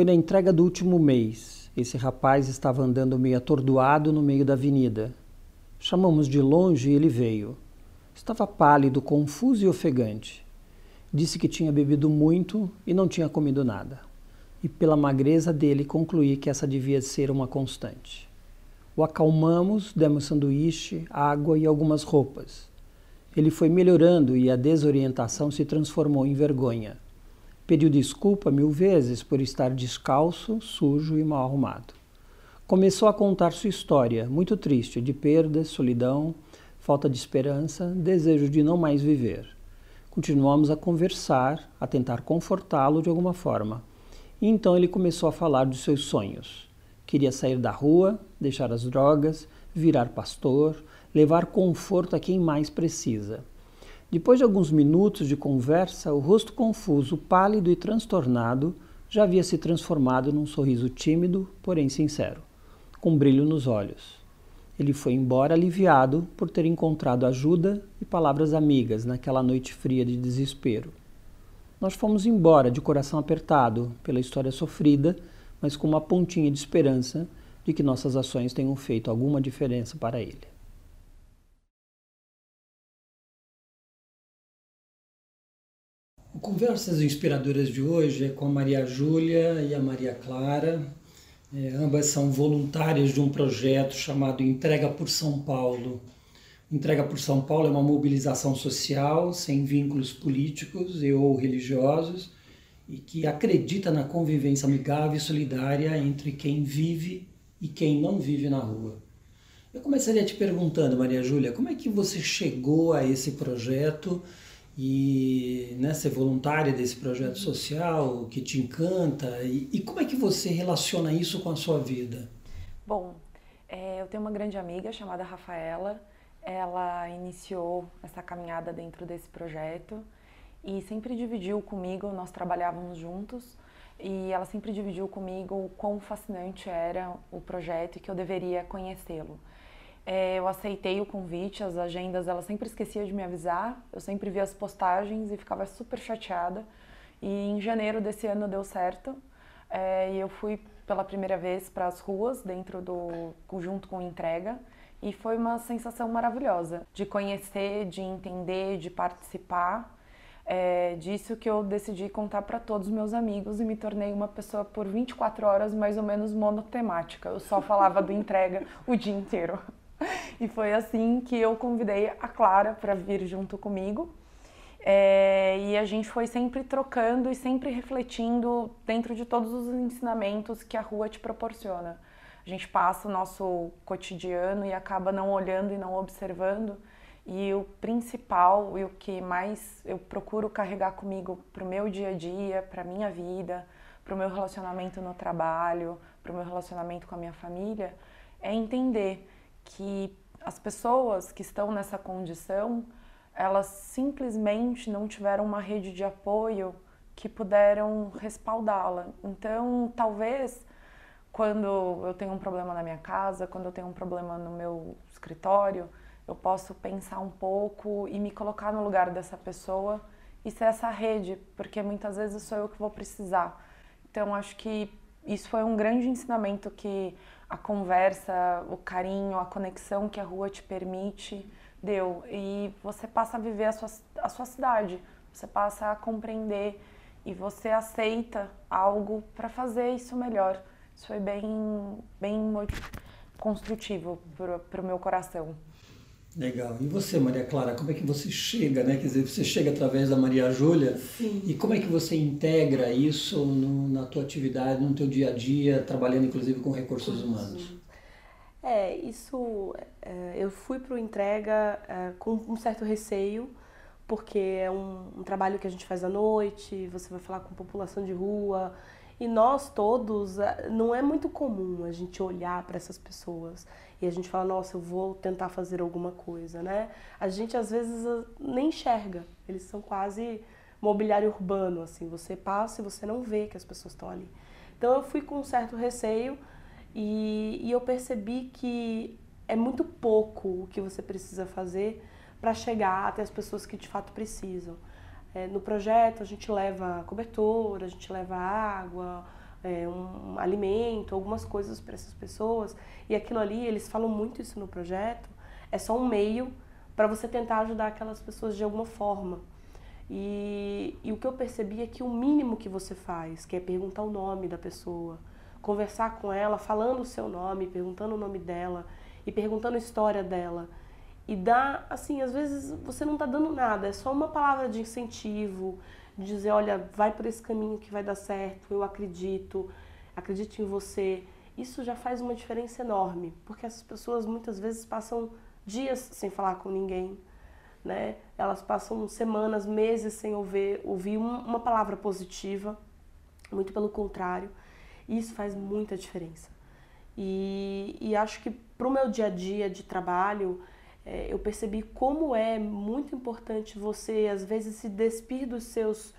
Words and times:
Foi 0.00 0.04
na 0.06 0.14
entrega 0.14 0.50
do 0.50 0.64
último 0.64 0.98
mês. 0.98 1.70
Esse 1.76 1.98
rapaz 1.98 2.48
estava 2.48 2.82
andando 2.82 3.18
meio 3.18 3.36
atordoado 3.36 4.10
no 4.10 4.22
meio 4.22 4.46
da 4.46 4.54
avenida. 4.54 5.12
Chamamos 5.78 6.26
de 6.26 6.40
longe 6.40 6.88
e 6.88 6.94
ele 6.94 7.10
veio. 7.10 7.54
Estava 8.14 8.46
pálido, 8.46 9.02
confuso 9.02 9.62
e 9.62 9.68
ofegante. 9.68 10.42
Disse 11.12 11.38
que 11.38 11.46
tinha 11.46 11.70
bebido 11.70 12.08
muito 12.08 12.70
e 12.86 12.94
não 12.94 13.06
tinha 13.06 13.28
comido 13.28 13.62
nada. 13.62 14.00
E 14.64 14.70
pela 14.70 14.96
magreza 14.96 15.52
dele 15.52 15.84
concluí 15.84 16.34
que 16.38 16.48
essa 16.48 16.66
devia 16.66 17.02
ser 17.02 17.30
uma 17.30 17.46
constante. 17.46 18.26
O 18.96 19.04
acalmamos, 19.04 19.92
demos 19.92 20.24
sanduíche, 20.24 21.04
água 21.10 21.58
e 21.58 21.66
algumas 21.66 22.04
roupas. 22.04 22.66
Ele 23.36 23.50
foi 23.50 23.68
melhorando 23.68 24.34
e 24.34 24.50
a 24.50 24.56
desorientação 24.56 25.50
se 25.50 25.66
transformou 25.66 26.24
em 26.24 26.32
vergonha. 26.32 26.96
Pediu 27.70 27.88
desculpa 27.88 28.50
mil 28.50 28.68
vezes 28.68 29.22
por 29.22 29.40
estar 29.40 29.70
descalço, 29.70 30.60
sujo 30.60 31.16
e 31.16 31.22
mal 31.22 31.44
arrumado. 31.44 31.94
Começou 32.66 33.06
a 33.06 33.14
contar 33.14 33.52
sua 33.52 33.70
história, 33.70 34.28
muito 34.28 34.56
triste, 34.56 35.00
de 35.00 35.12
perdas, 35.12 35.68
solidão, 35.68 36.34
falta 36.80 37.08
de 37.08 37.16
esperança, 37.16 37.86
desejo 37.86 38.48
de 38.48 38.64
não 38.64 38.76
mais 38.76 39.00
viver. 39.00 39.46
Continuamos 40.10 40.68
a 40.68 40.74
conversar, 40.74 41.70
a 41.80 41.86
tentar 41.86 42.22
confortá-lo 42.22 43.00
de 43.02 43.08
alguma 43.08 43.32
forma. 43.32 43.84
E 44.42 44.48
então 44.48 44.76
ele 44.76 44.88
começou 44.88 45.28
a 45.28 45.32
falar 45.32 45.62
dos 45.62 45.84
seus 45.84 46.06
sonhos. 46.06 46.68
Queria 47.06 47.30
sair 47.30 47.56
da 47.56 47.70
rua, 47.70 48.18
deixar 48.40 48.72
as 48.72 48.82
drogas, 48.82 49.46
virar 49.72 50.08
pastor, 50.08 50.82
levar 51.14 51.46
conforto 51.46 52.16
a 52.16 52.18
quem 52.18 52.40
mais 52.40 52.68
precisa. 52.68 53.44
Depois 54.10 54.40
de 54.40 54.44
alguns 54.44 54.72
minutos 54.72 55.28
de 55.28 55.36
conversa, 55.36 56.12
o 56.12 56.18
rosto 56.18 56.52
confuso, 56.52 57.16
pálido 57.16 57.70
e 57.70 57.76
transtornado 57.76 58.74
já 59.08 59.22
havia 59.22 59.44
se 59.44 59.56
transformado 59.56 60.32
num 60.32 60.46
sorriso 60.46 60.88
tímido, 60.88 61.48
porém 61.62 61.88
sincero, 61.88 62.42
com 63.00 63.16
brilho 63.16 63.44
nos 63.44 63.68
olhos. 63.68 64.18
Ele 64.76 64.92
foi 64.92 65.12
embora 65.12 65.54
aliviado 65.54 66.26
por 66.36 66.50
ter 66.50 66.64
encontrado 66.64 67.24
ajuda 67.24 67.84
e 68.00 68.04
palavras 68.04 68.52
amigas 68.52 69.04
naquela 69.04 69.44
noite 69.44 69.72
fria 69.72 70.04
de 70.04 70.16
desespero. 70.16 70.92
Nós 71.80 71.94
fomos 71.94 72.26
embora 72.26 72.68
de 72.68 72.80
coração 72.80 73.16
apertado 73.16 73.92
pela 74.02 74.18
história 74.18 74.50
sofrida, 74.50 75.14
mas 75.60 75.76
com 75.76 75.86
uma 75.86 76.00
pontinha 76.00 76.50
de 76.50 76.58
esperança 76.58 77.28
de 77.64 77.72
que 77.72 77.82
nossas 77.82 78.16
ações 78.16 78.52
tenham 78.52 78.74
feito 78.74 79.08
alguma 79.08 79.40
diferença 79.40 79.96
para 79.96 80.20
ele. 80.20 80.59
Conversas 86.40 87.02
Inspiradoras 87.02 87.68
de 87.68 87.82
hoje 87.82 88.24
é 88.24 88.28
com 88.30 88.46
a 88.46 88.48
Maria 88.48 88.86
Júlia 88.86 89.60
e 89.60 89.74
a 89.74 89.78
Maria 89.78 90.14
Clara. 90.14 90.90
É, 91.54 91.68
ambas 91.74 92.06
são 92.06 92.30
voluntárias 92.30 93.12
de 93.12 93.20
um 93.20 93.28
projeto 93.28 93.94
chamado 93.94 94.42
Entrega 94.42 94.88
por 94.88 95.10
São 95.10 95.40
Paulo. 95.40 96.00
Entrega 96.72 97.04
por 97.04 97.18
São 97.18 97.42
Paulo 97.42 97.66
é 97.66 97.70
uma 97.70 97.82
mobilização 97.82 98.54
social 98.54 99.34
sem 99.34 99.66
vínculos 99.66 100.14
políticos 100.14 101.02
e 101.02 101.12
ou 101.12 101.36
religiosos 101.36 102.30
e 102.88 102.96
que 102.96 103.26
acredita 103.26 103.90
na 103.90 104.04
convivência 104.04 104.66
amigável 104.66 105.18
e 105.18 105.20
solidária 105.20 105.94
entre 105.98 106.32
quem 106.32 106.62
vive 106.62 107.28
e 107.60 107.68
quem 107.68 108.00
não 108.00 108.18
vive 108.18 108.48
na 108.48 108.60
rua. 108.60 108.96
Eu 109.74 109.82
começaria 109.82 110.24
te 110.24 110.34
perguntando, 110.34 110.96
Maria 110.96 111.22
Júlia, 111.22 111.52
como 111.52 111.68
é 111.68 111.74
que 111.74 111.90
você 111.90 112.18
chegou 112.18 112.94
a 112.94 113.04
esse 113.04 113.32
projeto? 113.32 114.22
E 114.82 115.76
né, 115.78 115.92
ser 115.92 116.08
voluntária 116.08 116.72
desse 116.72 116.96
projeto 116.96 117.36
social 117.36 118.24
que 118.30 118.40
te 118.40 118.58
encanta 118.58 119.42
e, 119.42 119.68
e, 119.70 119.80
como 119.82 120.00
é 120.00 120.06
que 120.06 120.16
você 120.16 120.48
relaciona 120.48 121.12
isso 121.12 121.42
com 121.42 121.50
a 121.50 121.56
sua 121.56 121.78
vida? 121.78 122.30
Bom, 122.86 123.14
é, 123.68 124.00
eu 124.00 124.06
tenho 124.06 124.22
uma 124.22 124.30
grande 124.30 124.56
amiga 124.56 124.90
chamada 124.90 125.22
Rafaela. 125.22 126.02
Ela 126.42 127.10
iniciou 127.10 127.90
essa 128.02 128.22
caminhada 128.22 128.72
dentro 128.72 129.04
desse 129.04 129.28
projeto 129.28 130.02
e 130.64 130.80
sempre 130.80 131.14
dividiu 131.14 131.60
comigo. 131.60 132.10
Nós 132.10 132.30
trabalhávamos 132.30 132.96
juntos 132.96 133.58
e 133.98 134.32
ela 134.32 134.46
sempre 134.46 134.72
dividiu 134.72 135.06
comigo 135.06 135.66
o 135.66 135.68
quão 135.76 136.00
fascinante 136.00 136.70
era 136.70 137.14
o 137.30 137.38
projeto 137.38 137.96
e 137.96 138.00
que 138.00 138.10
eu 138.10 138.14
deveria 138.14 138.64
conhecê-lo. 138.64 139.38
É, 140.06 140.36
eu 140.38 140.48
aceitei 140.48 141.00
o 141.00 141.06
convite, 141.06 141.62
as 141.62 141.76
agendas, 141.76 142.26
ela 142.26 142.42
sempre 142.42 142.66
esquecia 142.68 143.04
de 143.04 143.12
me 143.12 143.22
avisar, 143.22 143.80
eu 143.92 144.00
sempre 144.00 144.30
via 144.30 144.42
as 144.42 144.52
postagens 144.54 145.30
e 145.30 145.36
ficava 145.36 145.66
super 145.66 145.98
chateada. 145.98 146.64
E 147.22 147.50
em 147.50 147.60
janeiro 147.60 148.00
desse 148.00 148.26
ano 148.26 148.48
deu 148.48 148.64
certo, 148.64 149.14
é, 149.68 150.12
e 150.12 150.18
eu 150.18 150.28
fui 150.28 150.58
pela 150.86 151.04
primeira 151.04 151.36
vez 151.36 151.68
para 151.68 151.86
as 151.86 152.00
ruas, 152.00 152.42
dentro 152.42 152.82
do, 152.82 153.32
junto 153.60 153.88
com 153.88 154.00
entrega, 154.00 154.58
e 155.02 155.12
foi 155.12 155.36
uma 155.36 155.58
sensação 155.58 156.08
maravilhosa 156.08 156.86
de 156.92 157.06
conhecer, 157.06 157.86
de 157.86 158.00
entender, 158.00 158.78
de 158.78 158.90
participar. 158.90 159.96
É 160.44 160.96
disso 160.96 161.36
que 161.36 161.48
eu 161.48 161.62
decidi 161.62 162.08
contar 162.08 162.42
para 162.42 162.58
todos 162.58 162.88
os 162.88 162.92
meus 162.92 163.14
amigos 163.14 163.60
e 163.60 163.64
me 163.64 163.76
tornei 163.76 164.12
uma 164.12 164.26
pessoa 164.26 164.64
por 164.64 164.86
24 164.88 165.46
horas 165.46 165.72
mais 165.72 165.96
ou 165.96 166.02
menos 166.02 166.34
monotemática. 166.34 167.28
Eu 167.28 167.38
só 167.38 167.60
falava 167.60 168.02
do 168.02 168.10
entrega 168.12 168.66
o 168.86 168.96
dia 168.96 169.14
inteiro. 169.14 169.60
E 170.40 170.48
foi 170.48 170.72
assim 170.72 171.20
que 171.20 171.36
eu 171.36 171.54
convidei 171.54 172.08
a 172.18 172.26
Clara 172.26 172.72
para 172.72 172.94
vir 172.94 173.26
junto 173.26 173.58
comigo. 173.58 174.14
É, 174.82 175.58
e 175.58 175.76
a 175.76 175.84
gente 175.84 176.08
foi 176.08 176.26
sempre 176.26 176.64
trocando 176.64 177.30
e 177.30 177.34
sempre 177.34 177.70
refletindo 177.70 178.70
dentro 178.86 179.14
de 179.14 179.26
todos 179.26 179.52
os 179.52 179.68
ensinamentos 179.68 180.62
que 180.62 180.78
a 180.78 180.80
rua 180.80 181.10
te 181.10 181.20
proporciona. 181.20 182.00
A 182.46 182.48
gente 182.48 182.66
passa 182.66 183.06
o 183.06 183.10
nosso 183.10 183.70
cotidiano 183.84 184.64
e 184.64 184.72
acaba 184.72 185.12
não 185.12 185.30
olhando 185.30 185.74
e 185.74 185.76
não 185.76 185.94
observando. 185.94 186.78
E 187.26 187.52
o 187.52 187.64
principal 187.78 188.78
e 188.78 188.84
o 188.84 188.88
que 188.88 189.20
mais 189.20 189.82
eu 189.84 189.98
procuro 189.98 190.48
carregar 190.48 190.92
comigo 190.92 191.38
para 191.52 191.62
o 191.62 191.66
meu 191.66 191.90
dia 191.90 192.08
a 192.08 192.12
dia, 192.14 192.62
para 192.62 192.82
minha 192.82 193.10
vida, 193.10 193.66
para 194.02 194.14
o 194.14 194.16
meu 194.16 194.30
relacionamento 194.30 195.02
no 195.02 195.12
trabalho, 195.12 196.00
para 196.22 196.32
o 196.32 196.34
meu 196.34 196.44
relacionamento 196.44 197.06
com 197.06 197.14
a 197.14 197.18
minha 197.18 197.34
família, 197.34 197.94
é 198.40 198.54
entender 198.54 199.28
que 199.64 200.16
as 200.40 200.58
pessoas 200.58 201.32
que 201.32 201.42
estão 201.42 201.70
nessa 201.70 201.98
condição, 201.98 202.84
elas 203.34 203.66
simplesmente 203.66 204.90
não 204.90 205.06
tiveram 205.06 205.44
uma 205.44 205.60
rede 205.60 205.92
de 205.92 206.02
apoio 206.02 206.74
que 207.14 207.28
puderam 207.28 208.10
respaldá-la. 208.18 209.08
Então, 209.22 209.92
talvez 209.94 210.64
quando 211.32 212.06
eu 212.06 212.14
tenho 212.14 212.32
um 212.32 212.38
problema 212.38 212.74
na 212.74 212.82
minha 212.82 212.98
casa, 212.98 213.46
quando 213.46 213.66
eu 213.66 213.72
tenho 213.72 213.86
um 213.86 213.92
problema 213.92 214.36
no 214.36 214.50
meu 214.50 214.96
escritório, 215.10 215.88
eu 216.26 216.34
posso 216.34 216.74
pensar 216.74 217.18
um 217.20 217.30
pouco 217.30 218.08
e 218.08 218.18
me 218.18 218.30
colocar 218.30 218.72
no 218.72 218.82
lugar 218.82 219.10
dessa 219.10 219.36
pessoa 219.36 220.00
e 220.44 220.50
ser 220.50 220.64
essa 220.64 220.88
rede, 220.88 221.36
porque 221.56 221.82
muitas 221.82 222.16
vezes 222.16 222.42
sou 222.42 222.58
eu 222.58 222.68
que 222.68 222.78
vou 222.78 222.90
precisar. 222.90 223.64
Então, 224.10 224.34
acho 224.34 224.56
que 224.56 224.92
isso 225.24 225.48
foi 225.48 225.62
um 225.62 225.76
grande 225.76 226.08
ensinamento 226.08 226.70
que 226.70 227.16
a 227.50 227.58
conversa, 227.58 228.64
o 228.70 228.76
carinho, 228.76 229.36
a 229.36 229.44
conexão 229.44 230.08
que 230.08 230.20
a 230.20 230.24
rua 230.24 230.48
te 230.48 230.62
permite 230.62 231.44
deu. 231.82 232.22
E 232.28 232.72
você 232.80 233.08
passa 233.08 233.36
a 233.36 233.40
viver 233.40 233.64
a 233.64 233.72
sua, 233.72 233.88
a 234.22 234.28
sua 234.28 234.46
cidade, 234.46 235.02
você 235.32 235.48
passa 235.48 235.90
a 235.90 235.96
compreender 235.96 236.80
e 237.26 237.34
você 237.34 237.68
aceita 237.68 238.48
algo 238.70 239.22
para 239.34 239.48
fazer 239.48 239.90
isso 239.90 240.14
melhor. 240.14 240.62
Isso 240.94 241.08
foi 241.08 241.18
bem, 241.18 241.98
bem 242.20 242.52
construtivo 243.36 244.20
para 244.70 244.80
o 244.80 244.84
meu 244.84 244.98
coração. 244.98 245.56
Legal. 246.40 246.74
E 246.80 246.86
você, 246.86 247.20
Maria 247.20 247.44
Clara, 247.44 247.74
como 247.74 247.90
é 247.90 247.94
que 247.94 248.02
você 248.02 248.30
chega, 248.30 248.82
né? 248.82 248.96
Quer 248.96 249.08
dizer, 249.08 249.28
você 249.28 249.44
chega 249.44 249.72
através 249.72 250.08
da 250.08 250.16
Maria 250.16 250.50
Júlia. 250.50 250.96
Sim. 250.96 251.42
E 251.46 251.52
como 251.52 251.74
é 251.74 251.78
que 251.78 251.86
você 251.86 252.16
integra 252.16 252.90
isso 252.90 253.44
no, 253.44 253.86
na 253.86 254.06
tua 254.06 254.22
atividade, 254.22 254.82
no 254.82 254.94
teu 254.94 255.06
dia 255.06 255.28
a 255.28 255.32
dia, 255.34 255.82
trabalhando 255.82 256.24
inclusive 256.24 256.60
com 256.60 256.70
recursos 256.70 257.22
humanos? 257.22 257.74
É, 258.62 258.96
isso. 258.96 259.74
É, 260.00 260.36
eu 260.38 260.50
fui 260.50 260.78
para 260.78 260.94
o 260.94 260.98
entrega 260.98 261.78
é, 261.86 262.12
com 262.18 262.40
um 262.48 262.56
certo 262.56 262.86
receio, 262.86 263.50
porque 264.08 264.38
é 264.38 264.70
um, 264.70 265.08
um 265.18 265.22
trabalho 265.22 265.58
que 265.58 265.66
a 265.66 265.70
gente 265.70 265.84
faz 265.84 266.02
à 266.02 266.08
noite, 266.08 266.88
você 266.90 267.10
vai 267.10 267.20
falar 267.20 267.40
com 267.40 267.54
população 267.54 268.02
de 268.02 268.12
rua. 268.12 268.72
E 269.20 269.28
nós 269.28 269.68
todos, 269.68 270.38
é, 270.38 270.70
não 270.70 270.94
é 270.94 271.02
muito 271.02 271.28
comum 271.28 271.84
a 271.84 271.92
gente 271.92 272.22
olhar 272.22 272.66
para 272.66 272.78
essas 272.78 272.96
pessoas 272.96 273.66
e 274.00 274.06
a 274.06 274.10
gente 274.10 274.28
fala, 274.28 274.44
nossa, 274.44 274.76
eu 274.76 274.80
vou 274.80 275.14
tentar 275.14 275.48
fazer 275.48 275.80
alguma 275.80 276.12
coisa, 276.12 276.62
né? 276.62 276.90
A 277.18 277.28
gente 277.28 277.56
às 277.56 277.70
vezes 277.70 278.06
nem 278.38 278.68
enxerga, 278.68 279.26
eles 279.48 279.62
são 279.62 279.82
quase 279.82 280.42
mobiliário 280.80 281.28
urbano, 281.28 281.82
assim, 281.82 282.08
você 282.08 282.34
passa 282.34 282.80
e 282.80 282.84
você 282.84 283.04
não 283.04 283.22
vê 283.22 283.46
que 283.46 283.56
as 283.56 283.64
pessoas 283.64 283.92
estão 283.92 284.08
ali. 284.08 284.28
Então 284.78 284.94
eu 284.94 285.02
fui 285.02 285.20
com 285.20 285.40
um 285.40 285.44
certo 285.44 285.76
receio 285.76 286.38
e, 286.94 287.60
e 287.62 287.70
eu 287.70 287.80
percebi 287.80 288.50
que 288.52 289.20
é 289.46 289.54
muito 289.54 289.84
pouco 289.84 290.62
o 290.62 290.66
que 290.68 290.80
você 290.80 291.02
precisa 291.02 291.44
fazer 291.44 292.02
para 292.40 292.54
chegar 292.54 293.08
até 293.08 293.20
as 293.20 293.30
pessoas 293.30 293.66
que 293.66 293.76
de 293.76 293.88
fato 293.88 294.12
precisam. 294.12 294.76
É, 295.34 295.46
no 295.46 295.60
projeto 295.60 296.22
a 296.22 296.26
gente 296.26 296.50
leva 296.50 297.04
cobertor, 297.06 297.84
a 297.84 297.88
gente 297.88 298.10
leva 298.10 298.34
água, 298.36 299.26
é, 299.62 299.88
um 299.88 300.38
alimento, 300.38 301.14
algumas 301.14 301.44
coisas 301.44 301.80
para 301.80 301.94
essas 301.94 302.14
pessoas. 302.14 302.76
E 303.08 303.14
aquilo 303.14 303.38
ali, 303.38 303.66
eles 303.66 303.88
falam 303.88 304.08
muito 304.08 304.40
isso 304.40 304.58
no 304.58 304.66
projeto, 304.66 305.28
é 305.70 305.78
só 305.78 305.96
um 305.96 306.06
meio 306.06 306.52
para 306.96 307.06
você 307.06 307.26
tentar 307.26 307.60
ajudar 307.60 307.88
aquelas 307.88 308.20
pessoas 308.20 308.56
de 308.56 308.64
alguma 308.64 308.84
forma. 308.84 309.40
E, 310.08 310.98
e 311.04 311.12
o 311.12 311.16
que 311.16 311.26
eu 311.26 311.32
percebi 311.32 311.82
é 311.82 311.86
que 311.86 312.02
o 312.02 312.08
mínimo 312.08 312.56
que 312.56 312.68
você 312.68 312.94
faz, 312.94 313.46
que 313.46 313.54
é 313.54 313.60
perguntar 313.60 314.02
o 314.02 314.10
nome 314.10 314.48
da 314.48 314.58
pessoa, 314.58 315.18
conversar 315.62 316.18
com 316.18 316.32
ela, 316.32 316.58
falando 316.58 317.00
o 317.00 317.04
seu 317.04 317.28
nome, 317.28 317.66
perguntando 317.66 318.16
o 318.16 318.18
nome 318.18 318.38
dela 318.38 318.86
e 319.24 319.30
perguntando 319.30 319.76
a 319.76 319.78
história 319.78 320.22
dela. 320.22 320.68
E 321.28 321.36
dá, 321.36 321.86
assim, 321.88 322.22
às 322.22 322.32
vezes 322.32 322.72
você 322.82 323.04
não 323.04 323.12
está 323.12 323.24
dando 323.24 323.52
nada, 323.52 323.86
é 323.86 323.92
só 323.92 324.12
uma 324.12 324.28
palavra 324.28 324.68
de 324.68 324.80
incentivo, 324.80 325.78
dizer, 326.24 326.50
olha, 326.50 326.90
vai 326.94 327.12
por 327.12 327.26
esse 327.26 327.42
caminho 327.42 327.78
que 327.78 327.90
vai 327.90 328.02
dar 328.02 328.14
certo, 328.14 328.72
eu 328.72 328.82
acredito, 328.82 329.70
acredito 330.16 330.60
em 330.60 330.64
você. 330.64 331.22
Isso 331.56 331.84
já 331.84 331.94
faz 331.94 332.20
uma 332.20 332.34
diferença 332.34 332.82
enorme, 332.82 333.34
porque 333.44 333.66
essas 333.66 333.82
pessoas 333.82 334.26
muitas 334.26 334.58
vezes 334.58 334.84
passam 334.84 335.30
dias 335.66 335.98
sem 336.12 336.30
falar 336.30 336.56
com 336.56 336.70
ninguém, 336.70 337.18
né? 337.84 338.16
Elas 338.36 338.62
passam 338.62 339.06
semanas, 339.08 339.66
meses 339.66 340.14
sem 340.14 340.34
ouvir, 340.34 340.80
ouvir 340.84 341.16
uma 341.16 341.60
palavra 341.60 341.96
positiva, 341.96 342.78
muito 343.50 343.72
pelo 343.72 343.88
contrário. 343.88 344.50
E 345.08 345.18
isso 345.18 345.34
faz 345.34 345.54
muita 345.54 345.96
diferença. 345.96 346.48
E, 347.16 347.96
e 348.00 348.16
acho 348.16 348.40
que 348.42 348.50
para 348.50 348.86
o 348.86 348.90
meu 348.90 349.10
dia 349.10 349.26
a 349.26 349.30
dia 349.30 349.68
de 349.68 349.82
trabalho, 349.82 350.62
eu 351.28 351.38
percebi 351.38 351.82
como 351.82 352.34
é 352.34 352.58
muito 352.58 353.14
importante 353.14 353.78
você, 353.78 354.28
às 354.32 354.44
vezes, 354.44 354.76
se 354.76 354.88
despir 354.88 355.48
dos 355.48 355.64
seus 355.64 356.14